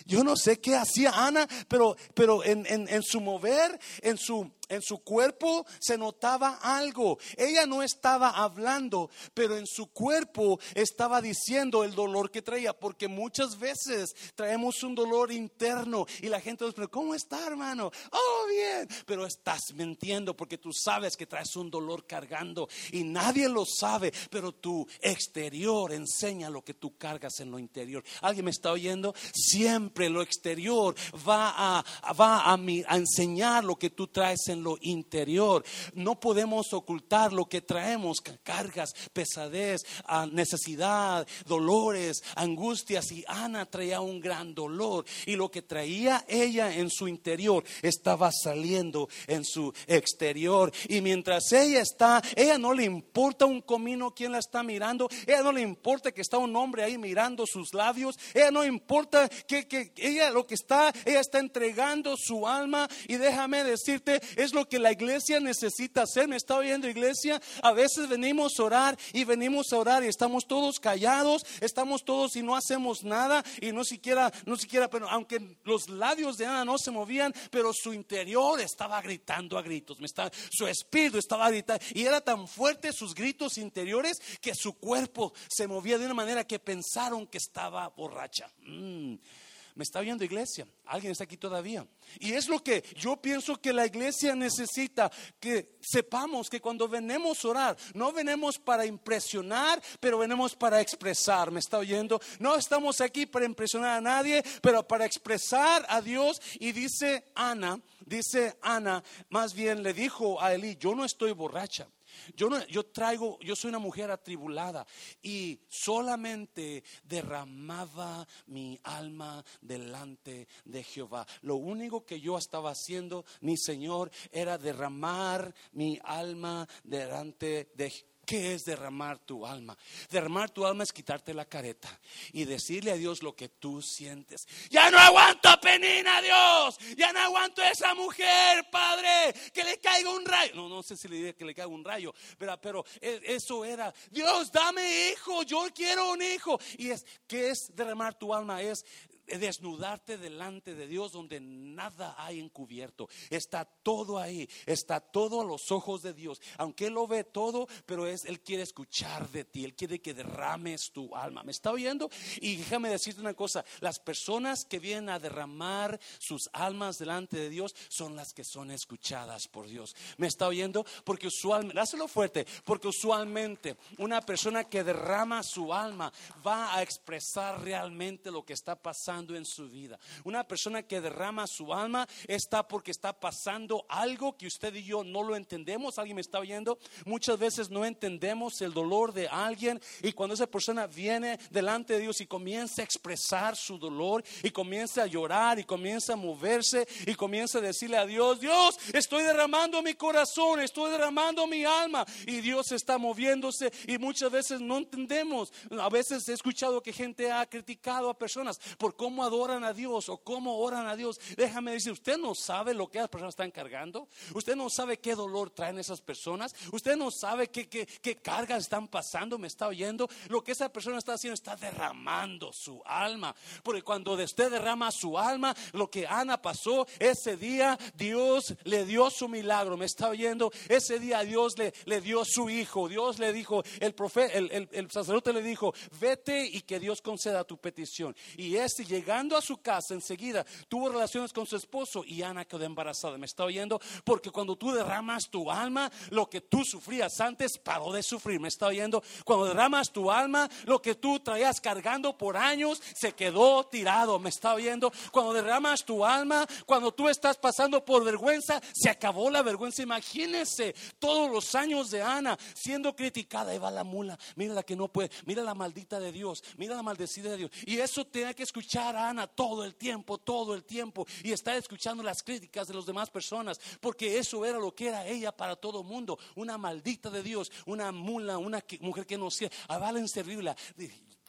yo 0.07 0.23
no 0.23 0.37
sé 0.37 0.61
qué 0.61 0.75
hacía 0.75 1.11
Ana, 1.11 1.49
pero, 1.69 1.97
pero 2.15 2.45
en, 2.45 2.67
en 2.67 3.03
su 3.03 3.21
mover, 3.21 3.79
en 4.03 4.19
su, 4.19 4.53
en 4.69 4.83
su 4.83 4.99
cuerpo 4.99 5.67
se 5.79 5.99
notaba 5.99 6.59
algo. 6.63 7.19
Ella 7.37 7.67
no 7.67 7.83
estaba 7.83 8.31
hablando, 8.31 9.11
pero 9.33 9.57
en 9.57 9.67
su 9.67 9.87
cuerpo 9.89 10.59
estaba 10.75 11.21
diciendo 11.21 11.85
el 11.85 11.95
dolor 11.95 12.31
que 12.31 12.43
traía, 12.43 12.73
porque 12.73 13.09
muchas 13.09 13.59
veces 13.59 14.15
traemos 14.35 14.83
un 14.83 14.95
dolor 14.95 15.33
interno 15.33 16.07
y 16.21 16.29
la 16.29 16.41
gente 16.41 16.65
nos 16.65 16.75
pregunta, 16.75 16.93
¿cómo 16.93 17.15
está 17.15 17.47
hermano? 17.47 17.91
Oh, 18.13 18.47
bien, 18.49 18.89
pero 19.07 19.27
estás 19.27 19.61
mintiendo 19.75 20.37
porque 20.37 20.59
tú 20.59 20.73
sabes 20.73 21.17
que 21.17 21.27
traes 21.27 21.57
un 21.57 21.71
dolor 21.71 22.07
cargando 22.07 22.69
y 22.93 23.05
nadie 23.05 23.49
lo 23.49 23.65
sabe, 23.67 24.13
pero 24.31 24.53
tu 24.53 24.87
exterior 25.01 25.93
enseña 25.93 26.51
lo 26.51 26.65
que 26.65 26.75
tú 26.75 26.97
cargas 26.97 27.41
en 27.41 27.51
lo 27.51 27.59
interior. 27.59 28.05
¿Alguien 28.21 28.47
me 28.47 28.51
está 28.51 28.73
oyendo? 28.73 29.15
Siempre 29.33 30.09
lo 30.09 30.23
exterior 30.23 30.95
va 31.27 31.79
a, 31.79 31.85
va 32.15 32.41
a, 32.41 32.55
a 32.55 32.97
enseñar 32.97 33.65
lo 33.65 33.77
que 33.77 33.91
tú 33.91 34.09
traes 34.09 34.49
en 34.49 34.54
lo 34.63 34.77
interior. 34.81 35.65
No 35.95 36.21
podemos 36.21 36.73
ocultar 36.73 37.33
lo 37.33 37.47
que 37.47 37.61
traemos, 37.61 38.19
cargas, 38.43 38.91
pesadez, 39.13 39.83
ah, 40.07 40.27
necesidad, 40.31 41.27
dolores, 41.47 42.23
angustias. 42.37 43.11
Y 43.13 43.25
Ana 43.27 43.67
traía 43.67 44.01
un 44.01 44.21
gran 44.21 44.55
dolor. 44.55 45.05
Y 45.27 45.37
lo 45.37 45.51
que 45.51 45.63
traía 45.63 46.25
ella 46.29 46.75
en 46.75 46.91
su 46.91 47.09
interior 47.09 47.65
estaba 47.83 48.31
saliendo 48.33 49.09
en 49.27 49.45
su 49.45 49.73
exterior. 49.87 50.73
Y 50.89 51.01
mientras 51.01 51.53
ella 51.53 51.81
está, 51.81 52.23
ella 52.37 52.59
no 52.59 52.73
le 52.73 52.85
importa 52.85 53.47
un 53.47 53.61
comino 53.61 54.15
quien 54.15 54.33
la 54.33 54.39
está 54.39 54.63
mirando. 54.63 55.09
Ella 55.27 55.43
no 55.43 55.53
le 55.53 55.61
importa 55.61 56.13
que 56.13 56.21
está 56.21 56.39
un 56.39 56.55
hombre 56.57 56.85
ahí 56.85 56.99
mirando 56.99 57.45
sus 57.47 57.73
labios. 57.75 58.17
Ella 58.35 58.51
no 58.51 58.65
importa 58.65 59.29
que, 59.29 59.67
que 59.67 59.93
ella 59.97 60.31
lo 60.31 60.47
que 60.47 60.55
está, 60.55 60.93
ella 61.05 61.21
está 61.21 61.39
entregando 61.39 62.15
su 62.17 62.47
alma. 62.47 62.89
Y 63.09 63.17
déjame 63.17 63.65
decirte, 63.65 64.21
es 64.45 64.55
lo 64.55 64.69
que 64.69 64.79
la 64.79 64.93
iglesia 64.93 65.41
necesita 65.41 66.03
hacer. 66.03 66.29
¿Me 66.29 66.37
está 66.37 66.57
oyendo 66.57 66.89
iglesia? 66.89 67.41
A 67.63 67.73
veces 67.73 68.09
venimos 68.09 68.59
a 68.59 68.65
orar 68.65 68.99
y 69.13 69.25
venimos 69.25 69.73
a 69.73 69.79
orar 69.79 70.05
y 70.05 70.09
estamos 70.09 70.47
todos 70.47 70.79
callados, 70.79 71.45
estamos 71.61 72.05
todos 72.05 72.37
y 72.37 72.43
no 72.43 72.57
hacemos 72.57 73.03
nada 73.03 73.43
y 73.61 73.73
no 73.73 73.85
siquiera, 73.85 74.33
no 74.47 74.57
siquiera, 74.57 74.89
pero 74.89 75.09
aunque 75.09 75.59
los 75.65 75.89
labios 75.89 76.37
de 76.37 76.47
Ana 76.47 76.65
no 76.65 76.79
se 76.79 76.91
movían, 76.91 77.35
pero 77.51 77.73
su 77.73 77.93
interior 77.93 78.61
estaba 78.61 79.01
gritando 79.03 79.59
a 79.59 79.63
gritos. 79.63 79.99
Me 80.01 80.07
está, 80.07 80.31
su 80.51 80.67
espíritu 80.67 81.19
estaba 81.19 81.49
gritando 81.51 81.85
y 81.95 82.05
era 82.05 82.21
tan 82.21 82.47
fuerte 82.47 82.93
sus 82.93 83.15
gritos 83.15 83.59
interiores 83.59 84.21
que 84.41 84.55
su 84.55 84.75
cuerpo 84.75 85.33
se 85.49 85.67
movía 85.67 85.99
de 85.99 86.07
una 86.07 86.15
manera 86.15 86.47
que 86.47 86.59
pensaron 86.59 87.27
que 87.27 87.39
estaba 87.39 87.89
borracha. 87.89 88.51
Mm. 88.61 89.15
¿Me 89.77 89.83
está 89.83 90.01
viendo 90.01 90.23
iglesia? 90.23 90.69
¿Alguien 90.85 91.11
está 91.11 91.25
aquí 91.25 91.37
todavía? 91.37 91.85
Y 92.21 92.33
es 92.33 92.49
lo 92.49 92.63
que 92.63 92.85
yo 92.97 93.17
pienso 93.17 93.61
que 93.61 93.73
la 93.73 93.85
iglesia 93.85 94.37
necesita, 94.37 95.11
que 95.41 95.79
sepamos 95.81 96.49
que 96.49 96.61
cuando 96.61 96.87
venimos 96.87 97.45
a 97.45 97.49
orar, 97.49 97.77
no 97.93 98.13
venimos 98.13 98.57
para 98.57 98.87
impresionar, 98.87 99.83
pero 99.99 100.19
venimos 100.19 100.55
para 100.55 100.81
expresar. 100.81 101.51
¿Me 101.51 101.59
está 101.59 101.79
oyendo? 101.79 102.21
No 102.39 102.55
estamos 102.55 103.01
aquí 103.01 103.27
para 103.27 103.47
impresionar 103.47 103.99
a 103.99 104.01
nadie, 104.01 104.45
pero 104.63 104.87
para 104.87 105.07
expresar 105.07 105.85
a 105.89 106.01
Dios. 106.01 106.41
Y 106.61 106.71
dice 106.71 107.33
Ana, 107.35 107.81
dice 108.07 108.57
Ana, 108.63 109.03
más 109.29 109.55
bien 109.55 109.83
le 109.83 109.93
dijo 109.93 110.41
a 110.41 110.55
Eli, 110.55 110.77
yo 110.77 110.95
no 110.95 111.05
estoy 111.05 111.33
borracha. 111.33 111.89
Yo, 112.37 112.49
no, 112.49 112.65
yo 112.67 112.85
traigo, 112.87 113.39
yo 113.41 113.57
soy 113.57 113.69
una 113.71 113.79
mujer 113.79 114.11
atribulada 114.11 114.87
y 115.23 115.61
solamente 115.69 116.85
derramaba 117.03 118.27
mi 118.47 118.79
alma 118.83 119.45
delante 119.61 120.49
de 120.65 120.83
Jehová. 120.83 121.27
Lo 121.43 121.57
único 121.57 122.05
que 122.05 122.21
yo 122.21 122.39
estaba 122.39 122.71
haciendo, 122.71 123.25
mi 123.41 123.57
Señor, 123.57 124.11
era 124.31 124.59
derramar 124.59 125.55
mi 125.73 125.99
alma 126.03 126.69
delante 126.83 127.71
de 127.75 127.91
Jehová 127.91 128.14
¿Qué 128.25 128.55
es 128.55 128.65
derramar 128.65 129.19
tu 129.19 129.47
alma? 129.47 129.77
Derramar 130.11 130.51
tu 130.51 130.67
alma 130.67 130.85
es 130.85 130.93
quitarte 130.93 131.35
la 131.35 131.45
careta 131.45 132.01
y 132.33 132.45
decirle 132.45 132.93
a 132.93 132.97
Dios 132.97 133.23
lo 133.23 133.35
que 133.35 133.49
tú 133.49 133.83
sientes. 133.83 134.47
Ya 134.71 134.91
no 134.91 134.99
aguanto 134.99 135.49
a 135.49 135.61
Penina, 135.61 136.21
Dios. 136.23 136.79
Ya 136.97 137.13
no 137.13 137.21
aguanto 137.21 137.63
a 137.63 137.71
esa 137.71 137.95
mujer, 137.95 138.69
Padre. 138.71 139.35
Que 139.53 139.65
le 139.65 139.79
caiga 139.79 140.11
un 140.11 140.25
rayo. 140.25 140.55
No, 140.55 140.69
no 140.69 140.83
sé 140.83 140.97
si 140.97 141.09
le 141.09 141.17
diré 141.17 141.35
que 141.35 141.45
le 141.45 141.55
caiga 141.55 141.69
un 141.69 141.85
rayo, 141.85 142.15
pero, 142.61 142.85
e, 143.01 143.21
eso 143.25 143.65
era. 143.65 143.93
Dios, 144.11 144.51
dame 144.51 145.11
hijo. 145.11 145.43
Yo 145.43 145.67
quiero 145.75 146.13
un 146.13 146.23
hijo. 146.23 146.59
Y 146.79 146.91
es, 146.91 147.05
¿qué 147.27 147.51
es 147.51 147.75
derramar 147.75 148.15
tu 148.15 148.35
alma? 148.35 148.63
Es 148.63 148.85
desnudarte 149.27 150.19
delante 150.19 150.75
de 150.75 150.87
Dios 150.87 151.13
donde 151.13 151.41
nada 151.41 152.15
hay 152.19 152.41
encubierto. 152.41 153.09
Está 153.31 153.65
todo 153.65 154.19
ahí, 154.19 154.49
está 154.67 155.01
todo 155.01 155.41
a 155.41 155.45
los 155.45 155.71
ojos 155.71 156.03
de 156.03 156.13
Dios. 156.13 156.41
Aunque 156.59 156.87
Él 156.87 156.95
lo 156.95 157.07
ve 157.07 157.25
todo, 157.25 157.67
pero 157.87 158.07
es, 158.07 158.25
Él 158.25 158.41
quiere 158.41 158.63
escuchar 158.63 159.29
de 159.31 159.45
ti, 159.45 159.65
Él 159.65 159.75
quiere 159.75 160.01
que 160.01 160.15
derrames 160.15 160.91
tu 160.93 161.15
alma. 161.15 161.43
¿Me 161.43 161.53
está 161.53 161.71
oyendo? 161.71 162.11
Y 162.41 162.57
déjame 162.57 162.89
decirte 162.89 163.21
una 163.21 163.35
cosa, 163.35 163.65
las 163.81 163.99
personas 163.99 164.65
que 164.65 164.79
vienen 164.79 165.09
a 165.09 165.19
derramar 165.19 165.99
sus 166.19 166.49
almas 166.53 166.99
delante 166.99 167.37
de 167.37 167.51
Dios 167.51 167.75
son 167.89 168.17
las 168.17 168.33
que 168.33 168.45
son 168.45 168.71
escuchadas 168.71 169.49
por 169.49 169.69
Dios. 169.69 169.95
¿Me 170.17 170.27
está 170.27 170.49
oyendo? 170.49 170.85
Porque 171.05 171.29
usualmente, 171.29 171.77
dáselo 171.77 172.09
fuerte, 172.09 172.47
porque 172.65 172.89
usualmente 172.89 173.77
una 173.99 174.21
persona 174.21 174.65
que 174.65 174.85
derrama 174.85 175.43
su 175.43 175.73
alma 175.73 176.13
va 176.47 176.75
a 176.75 176.83
expresar 176.83 177.63
realmente 177.63 178.31
lo 178.31 178.45
que 178.45 178.53
está 178.53 178.77
pasando 178.77 179.14
en 179.15 179.45
su 179.45 179.69
vida. 179.69 179.99
Una 180.25 180.43
persona 180.45 180.83
que 180.83 181.01
derrama 181.01 181.47
su 181.47 181.73
alma 181.73 182.07
está 182.27 182.67
porque 182.67 182.91
está 182.91 183.13
pasando 183.13 183.87
algo 183.89 184.37
que 184.37 184.49
usted 184.49 184.75
y 184.75 184.83
yo 184.83 185.05
no 185.05 185.23
lo 185.23 185.37
entendemos. 185.37 185.99
¿Alguien 185.99 186.17
me 186.17 186.21
está 186.21 186.41
oyendo? 186.41 186.79
Muchas 187.05 187.39
veces 187.39 187.71
no 187.71 187.85
entendemos 187.85 188.61
el 188.61 188.73
dolor 188.73 189.13
de 189.13 189.29
alguien 189.29 189.81
y 190.03 190.13
cuando 190.13 190.35
esa 190.35 190.49
persona 190.49 190.87
viene 190.87 191.39
delante 191.51 191.95
de 191.95 192.01
Dios 192.01 192.21
y 192.21 192.27
comienza 192.27 192.83
a 192.83 192.85
expresar 192.85 193.57
su 193.57 193.79
dolor 193.79 194.25
y 194.43 194.51
comienza 194.51 195.05
a 195.05 195.07
llorar 195.07 195.61
y 195.61 195.65
comienza 195.65 196.15
a 196.15 196.17
moverse 196.17 196.87
y 197.07 197.15
comienza 197.15 197.59
a 197.59 197.61
decirle 197.63 197.97
a 197.97 198.07
Dios, 198.07 198.41
Dios, 198.41 198.79
estoy 198.93 199.23
derramando 199.23 199.81
mi 199.81 199.95
corazón, 199.95 200.61
estoy 200.61 200.91
derramando 200.91 201.47
mi 201.47 201.65
alma 201.65 202.05
y 202.27 202.41
Dios 202.41 202.73
está 202.73 202.99
moviéndose 202.99 203.73
y 203.87 203.97
muchas 203.99 204.31
veces 204.33 204.61
no 204.61 204.79
entendemos. 204.79 205.53
A 205.79 205.89
veces 205.89 206.29
he 206.29 206.33
escuchado 206.33 206.83
que 206.83 206.93
gente 206.93 207.31
ha 207.31 207.47
criticado 207.47 208.11
a 208.11 208.19
personas 208.19 208.59
por 208.79 208.97
cómo 209.05 209.23
adoran 209.23 209.65
a 209.65 209.75
Dios 209.75 210.09
o 210.09 210.17
cómo 210.17 210.57
oran 210.57 210.87
a 210.87 210.97
Dios. 210.97 211.21
Déjame 211.37 211.73
decir, 211.73 211.93
usted 211.93 212.17
no 212.17 212.35
sabe 212.35 212.73
lo 212.73 212.89
que 212.89 213.01
las 213.01 213.11
personas 213.11 213.33
están 213.33 213.51
cargando. 213.51 214.09
Usted 214.33 214.57
no 214.57 214.71
sabe 214.71 214.97
qué 214.97 215.15
dolor 215.15 215.51
traen 215.51 215.79
esas 215.79 216.01
personas. 216.01 216.55
Usted 216.73 216.97
no 216.97 217.11
sabe 217.11 217.49
qué, 217.49 217.69
qué, 217.69 217.85
qué 217.85 218.17
cargas 218.17 218.63
están 218.63 218.89
pasando. 218.89 219.37
Me 219.37 219.47
está 219.47 219.69
oyendo. 219.69 220.09
Lo 220.31 220.43
que 220.43 220.53
esa 220.53 220.73
persona 220.73 220.97
está 220.97 221.13
haciendo 221.13 221.35
está 221.35 221.55
derramando 221.55 222.51
su 222.55 222.81
alma. 222.87 223.37
Porque 223.63 223.83
cuando 223.83 224.15
usted 224.15 224.51
derrama 224.51 224.91
su 224.91 225.19
alma, 225.19 225.55
lo 225.75 225.91
que 225.91 226.07
Ana 226.07 226.41
pasó 226.41 226.87
ese 226.99 227.37
día, 227.37 227.79
Dios 227.97 228.55
le 228.65 228.87
dio 228.87 229.11
su 229.11 229.29
milagro. 229.29 229.77
Me 229.77 229.85
está 229.85 230.09
oyendo. 230.09 230.51
Ese 230.67 230.99
día 230.99 231.21
Dios 231.25 231.59
le, 231.59 231.75
le 231.85 232.01
dio 232.01 232.25
su 232.25 232.49
hijo. 232.49 232.89
Dios 232.89 233.19
le 233.19 233.35
dijo, 233.35 233.63
el, 233.81 233.93
profeta, 233.93 234.33
el, 234.33 234.67
el, 234.73 234.91
sacerdote 234.91 235.35
le 235.35 235.43
dijo, 235.43 235.75
vete 236.01 236.47
y 236.47 236.63
que 236.63 236.81
Dios 236.81 237.03
conceda 237.03 237.45
tu 237.45 237.59
petición. 237.59 238.17
Y 238.39 238.57
este 238.57 238.94
llegando 238.95 239.37
a 239.37 239.43
su 239.43 239.59
casa 239.59 239.93
enseguida 239.95 240.47
tuvo 240.69 240.89
relaciones 240.89 241.33
con 241.33 241.47
su 241.47 241.57
esposo 241.57 242.05
y 242.07 242.23
Ana 242.23 242.45
quedó 242.45 242.65
embarazada. 242.65 243.19
¿Me 243.19 243.27
está 243.27 243.45
oyendo? 243.45 243.81
Porque 244.05 244.31
cuando 244.31 244.57
tú 244.57 244.73
derramas 244.73 245.29
tu 245.31 245.51
alma, 245.51 245.91
lo 246.11 246.31
que 246.31 246.41
tú 246.41 246.65
sufrías 246.65 247.21
antes 247.21 247.59
paró 247.59 247.93
de 247.93 248.03
sufrir. 248.03 248.39
¿Me 248.39 248.49
está 248.49 248.67
oyendo? 248.67 249.03
Cuando 249.25 249.47
derramas 249.47 249.91
tu 249.91 250.11
alma, 250.11 250.49
lo 250.65 250.81
que 250.81 250.95
tú 250.95 251.19
traías 251.21 251.61
cargando 251.61 252.17
por 252.17 252.37
años 252.37 252.81
se 252.95 253.13
quedó 253.13 253.65
tirado. 253.65 254.19
¿Me 254.19 254.29
está 254.29 254.55
oyendo? 254.55 254.93
Cuando 255.11 255.33
derramas 255.33 255.85
tu 255.85 256.05
alma, 256.05 256.47
cuando 256.67 256.93
tú 256.93 257.09
estás 257.09 257.37
pasando 257.37 257.85
por 257.85 258.05
vergüenza, 258.05 258.61
se 258.73 258.91
acabó 258.91 259.29
la 259.29 259.43
vergüenza. 259.43 259.83
Imagínense 259.83 260.75
todos 261.01 261.31
los 261.31 261.55
años 261.55 261.91
de 261.91 262.01
Ana 262.01 262.39
siendo 262.55 262.95
criticada. 262.95 263.51
Ahí 263.51 263.59
va 263.59 263.71
la 263.71 263.83
mula. 263.83 264.17
Mira 264.37 264.55
la 264.55 264.63
que 264.63 264.77
no 264.77 264.89
puede. 264.89 265.11
Mira 265.27 265.43
la 265.43 265.55
maldita 265.55 265.99
de 265.99 266.13
Dios. 266.13 266.45
Mira 266.57 266.77
la 266.77 266.83
maldecida 266.83 267.31
de 267.31 267.37
Dios. 267.39 267.51
Y 267.67 267.79
eso 267.79 268.05
tiene 268.07 268.35
que 268.35 268.45
escuchar 268.45 268.84
a 268.91 269.09
Ana 269.09 269.27
todo 269.27 269.65
el 269.65 269.75
tiempo, 269.75 270.19
todo 270.19 270.55
el 270.55 270.65
tiempo 270.65 271.07
y 271.23 271.33
está 271.33 271.57
escuchando 271.57 272.03
las 272.03 272.23
críticas 272.23 272.69
de 272.69 272.75
las 272.75 272.87
demás 272.87 273.11
personas, 273.11 273.61
porque 273.81 274.19
eso 274.19 274.45
era 274.45 274.59
lo 274.59 274.75
que 274.75 274.89
era 274.89 275.07
ella 275.07 275.33
para 275.33 275.57
todo 275.57 275.81
el 275.81 275.87
mundo, 275.87 276.19
una 276.35 276.59
maldita 276.59 277.11
de 277.11 277.23
Dios, 277.23 277.51
una 277.67 277.93
mula, 277.93 278.39
una 278.39 278.63
mujer 278.81 279.07
que 279.07 279.19
no 279.19 279.31
sé, 279.31 279.51
a 279.69 279.79
Valen 279.79 280.09
servirla. 280.09 280.57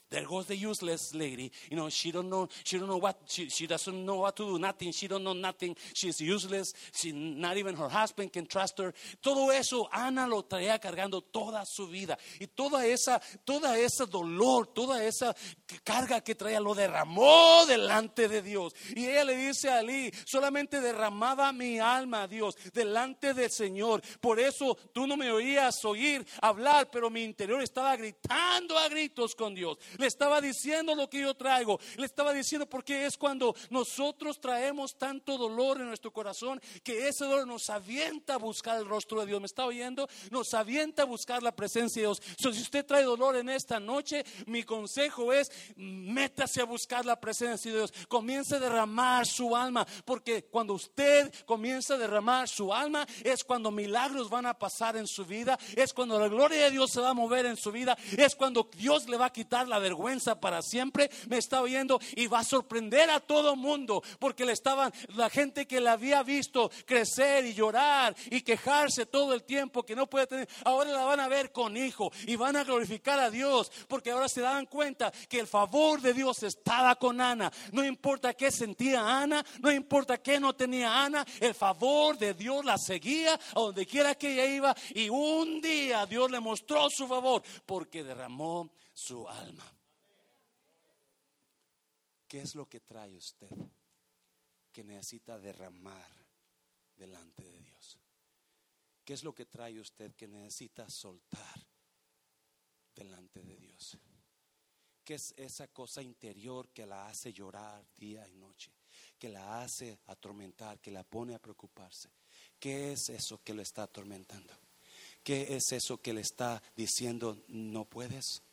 There 0.09 0.23
goes 0.25 0.45
the 0.45 0.55
useless 0.55 1.15
lady. 1.15 1.51
You 1.69 1.77
know, 1.77 1.89
she 1.89 2.11
don't 2.11 2.29
know, 2.29 2.47
she 2.63 2.77
don't 2.77 2.87
know 2.87 2.97
what, 2.97 3.17
she, 3.25 3.49
she 3.49 3.65
doesn't 3.65 4.05
know 4.05 4.17
what 4.17 4.35
to 4.35 4.43
do, 4.43 4.59
nothing, 4.59 4.91
she 4.91 5.07
don't 5.07 5.23
know 5.23 5.33
nothing, 5.33 5.75
she's 5.93 6.21
useless, 6.21 6.73
she, 6.93 7.11
not 7.11 7.57
even 7.57 7.75
her 7.75 7.89
husband 7.89 8.31
can 8.31 8.45
trust 8.45 8.77
her. 8.77 8.93
Todo 9.21 9.49
eso 9.51 9.89
Ana 9.91 10.27
lo 10.27 10.43
traía 10.43 10.79
cargando 10.79 11.21
toda 11.21 11.65
su 11.65 11.87
vida. 11.87 12.17
Y 12.39 12.45
toda 12.47 12.85
esa, 12.85 13.19
toda 13.43 13.79
esa 13.79 14.05
dolor, 14.05 14.67
toda 14.67 15.03
esa 15.03 15.35
carga 15.83 16.21
que 16.21 16.35
traía 16.35 16.59
lo 16.59 16.75
derramó 16.75 17.65
delante 17.65 18.27
de 18.27 18.43
Dios. 18.43 18.73
Y 18.95 19.07
ella 19.07 19.25
le 19.25 19.35
dice 19.35 19.69
a 19.69 19.79
Ali, 19.79 20.13
solamente 20.25 20.81
derramaba 20.81 21.51
mi 21.51 21.79
alma 21.79 22.23
a 22.23 22.27
Dios 22.27 22.55
delante 22.73 23.33
del 23.33 23.49
Señor. 23.49 24.03
Por 24.21 24.39
eso 24.39 24.77
tú 24.93 25.07
no 25.07 25.17
me 25.17 25.31
oías 25.31 25.83
oír 25.83 26.25
hablar, 26.41 26.91
pero 26.91 27.09
mi 27.09 27.23
interior 27.23 27.63
estaba 27.63 27.95
gritando 27.95 28.77
a 28.77 28.87
gritos 28.87 29.33
con 29.33 29.55
Dios 29.55 29.79
le 29.97 30.07
estaba 30.07 30.41
diciendo 30.41 30.95
lo 30.95 31.09
que 31.09 31.21
yo 31.21 31.33
traigo, 31.33 31.79
le 31.97 32.05
estaba 32.05 32.33
diciendo 32.33 32.67
porque 32.67 33.05
es 33.05 33.17
cuando 33.17 33.55
nosotros 33.69 34.39
traemos 34.39 34.97
tanto 34.97 35.37
dolor 35.37 35.81
en 35.81 35.87
nuestro 35.87 36.11
corazón 36.11 36.61
que 36.83 37.07
ese 37.07 37.25
dolor 37.25 37.47
nos 37.47 37.69
avienta 37.69 38.35
a 38.35 38.37
buscar 38.37 38.77
el 38.77 38.85
rostro 38.85 39.21
de 39.21 39.27
Dios. 39.27 39.39
¿Me 39.39 39.47
está 39.47 39.65
oyendo? 39.65 40.07
Nos 40.31 40.53
avienta 40.53 41.03
a 41.03 41.05
buscar 41.05 41.43
la 41.43 41.55
presencia 41.55 42.01
de 42.01 42.07
Dios. 42.07 42.21
si 42.37 42.47
usted 42.47 42.85
trae 42.85 43.03
dolor 43.03 43.35
en 43.35 43.49
esta 43.49 43.79
noche, 43.79 44.23
mi 44.45 44.63
consejo 44.63 45.33
es 45.33 45.51
métase 45.75 46.61
a 46.61 46.65
buscar 46.65 47.05
la 47.05 47.19
presencia 47.19 47.71
de 47.71 47.77
Dios. 47.77 47.93
Comience 48.07 48.55
a 48.55 48.59
derramar 48.59 49.25
su 49.25 49.55
alma, 49.55 49.85
porque 50.05 50.45
cuando 50.45 50.73
usted 50.73 51.33
comienza 51.45 51.95
a 51.95 51.97
derramar 51.97 52.47
su 52.47 52.73
alma 52.73 53.05
es 53.23 53.43
cuando 53.43 53.71
milagros 53.71 54.29
van 54.29 54.45
a 54.45 54.57
pasar 54.57 54.97
en 54.97 55.07
su 55.07 55.25
vida, 55.25 55.57
es 55.75 55.93
cuando 55.93 56.19
la 56.19 56.27
gloria 56.27 56.65
de 56.65 56.71
Dios 56.71 56.91
se 56.91 57.01
va 57.01 57.09
a 57.09 57.13
mover 57.13 57.45
en 57.45 57.57
su 57.57 57.71
vida, 57.71 57.97
es 58.17 58.35
cuando 58.35 58.69
Dios 58.75 59.07
le 59.07 59.17
va 59.17 59.27
a 59.27 59.33
quitar 59.33 59.67
la 59.67 59.79
vergüenza 59.85 60.39
para 60.39 60.63
siempre, 60.63 61.11
me 61.27 61.37
está 61.37 61.61
oyendo 61.61 61.99
y 62.15 62.25
va 62.25 62.39
a 62.39 62.43
sorprender 62.43 63.11
a 63.11 63.19
todo 63.19 63.55
mundo, 63.55 64.01
porque 64.19 64.45
le 64.45 64.53
estaban, 64.53 64.91
la 65.15 65.29
gente 65.29 65.67
que 65.67 65.79
la 65.79 65.91
había 65.93 66.23
visto 66.23 66.71
crecer 66.85 67.45
y 67.45 67.53
llorar 67.53 68.15
y 68.31 68.41
quejarse 68.41 69.05
todo 69.05 69.33
el 69.33 69.43
tiempo 69.43 69.83
que 69.83 69.95
no 69.95 70.07
puede 70.07 70.25
tener, 70.25 70.49
ahora 70.63 70.91
la 70.91 71.05
van 71.05 71.19
a 71.19 71.27
ver 71.27 71.51
con 71.51 71.77
hijo 71.77 72.11
y 72.25 72.35
van 72.35 72.55
a 72.55 72.63
glorificar 72.63 73.19
a 73.19 73.29
Dios, 73.29 73.71
porque 73.87 74.09
ahora 74.09 74.27
se 74.27 74.41
dan 74.41 74.65
cuenta 74.65 75.11
que 75.29 75.39
el 75.39 75.47
favor 75.47 76.01
de 76.01 76.13
Dios 76.13 76.41
estaba 76.41 76.95
con 76.95 77.21
Ana. 77.21 77.51
No 77.71 77.85
importa 77.85 78.33
qué 78.33 78.51
sentía 78.51 79.21
Ana, 79.21 79.45
no 79.61 79.71
importa 79.71 80.17
qué 80.17 80.39
no 80.39 80.53
tenía 80.53 81.03
Ana, 81.03 81.23
el 81.39 81.53
favor 81.53 82.17
de 82.17 82.33
Dios 82.33 82.65
la 82.65 82.77
seguía 82.79 83.35
a 83.35 83.59
donde 83.59 83.85
quiera 83.85 84.15
que 84.15 84.33
ella 84.33 84.45
iba 84.45 84.75
y 84.95 85.09
un 85.09 85.61
día 85.61 86.05
Dios 86.07 86.31
le 86.31 86.39
mostró 86.39 86.89
su 86.89 87.07
favor 87.07 87.43
porque 87.65 88.03
derramó 88.03 88.71
su 88.93 89.27
alma. 89.27 89.74
¿Qué 92.35 92.41
es 92.41 92.53
lo 92.53 92.67
que 92.67 92.81
trae 92.81 93.15
usted 93.15 93.49
que 94.73 94.83
necesita 94.83 95.39
derramar 95.39 96.11
delante 96.97 97.41
de 97.41 97.61
Dios? 97.61 97.97
¿Qué 99.05 99.13
es 99.13 99.23
lo 99.23 99.33
que 99.33 99.45
trae 99.45 99.79
usted 99.79 100.13
que 100.15 100.27
necesita 100.27 100.89
soltar 100.89 101.65
delante 102.93 103.41
de 103.41 103.55
Dios? 103.55 103.97
¿Qué 105.05 105.13
es 105.13 105.33
esa 105.37 105.69
cosa 105.69 106.01
interior 106.01 106.67
que 106.73 106.85
la 106.85 107.07
hace 107.07 107.31
llorar 107.31 107.87
día 107.95 108.27
y 108.27 108.35
noche? 108.35 108.73
Que 109.17 109.29
la 109.29 109.61
hace 109.61 109.97
atormentar, 110.07 110.81
que 110.81 110.91
la 110.91 111.05
pone 111.05 111.35
a 111.35 111.39
preocuparse. 111.41 112.09
¿Qué 112.59 112.91
es 112.91 113.07
eso 113.07 113.41
que 113.45 113.53
le 113.53 113.61
está 113.61 113.83
atormentando? 113.83 114.53
¿Qué 115.23 115.55
es 115.55 115.71
eso 115.71 116.01
que 116.01 116.11
le 116.11 116.19
está 116.19 116.61
diciendo 116.75 117.45
no 117.47 117.85
puedes? 117.85 118.43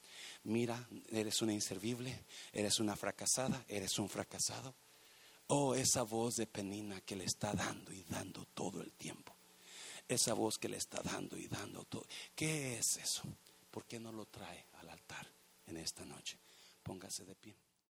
Mira, 0.45 0.89
eres 1.11 1.43
una 1.43 1.53
inservible, 1.53 2.25
eres 2.53 2.81
una 2.81 2.97
fracasada, 2.97 3.65
eres 3.69 3.99
un 3.99 4.09
fracasado. 4.09 4.75
Oh, 5.49 5.75
esa 5.75 6.03
voz 6.03 6.37
de 6.37 6.47
Penina 6.47 7.01
que 7.03 7.17
le 7.17 7.25
está 7.25 7.53
dando 7.53 7.93
y 7.93 8.03
dando 8.05 8.45
todo 8.55 8.81
el 8.81 8.93
tiempo. 8.93 9.35
esa 10.09 10.35
voz 10.35 10.59
que 10.59 10.69
le 10.69 10.77
está 10.77 11.01
dando 11.03 11.39
y 11.39 11.47
dando 11.47 11.85
todo. 11.85 12.07
¿Qué 12.35 12.79
es 12.79 12.97
eso? 12.99 13.23
¿Por 13.71 13.85
qué 13.85 13.99
no 13.99 14.13
lo 14.13 14.27
trae 14.27 14.67
al 14.81 14.91
altar 14.91 15.27
en 15.67 15.79
esta 15.79 16.05
noche? 16.05 16.39
Póngase 16.83 17.25
de 17.25 17.35
pie. 17.35 17.55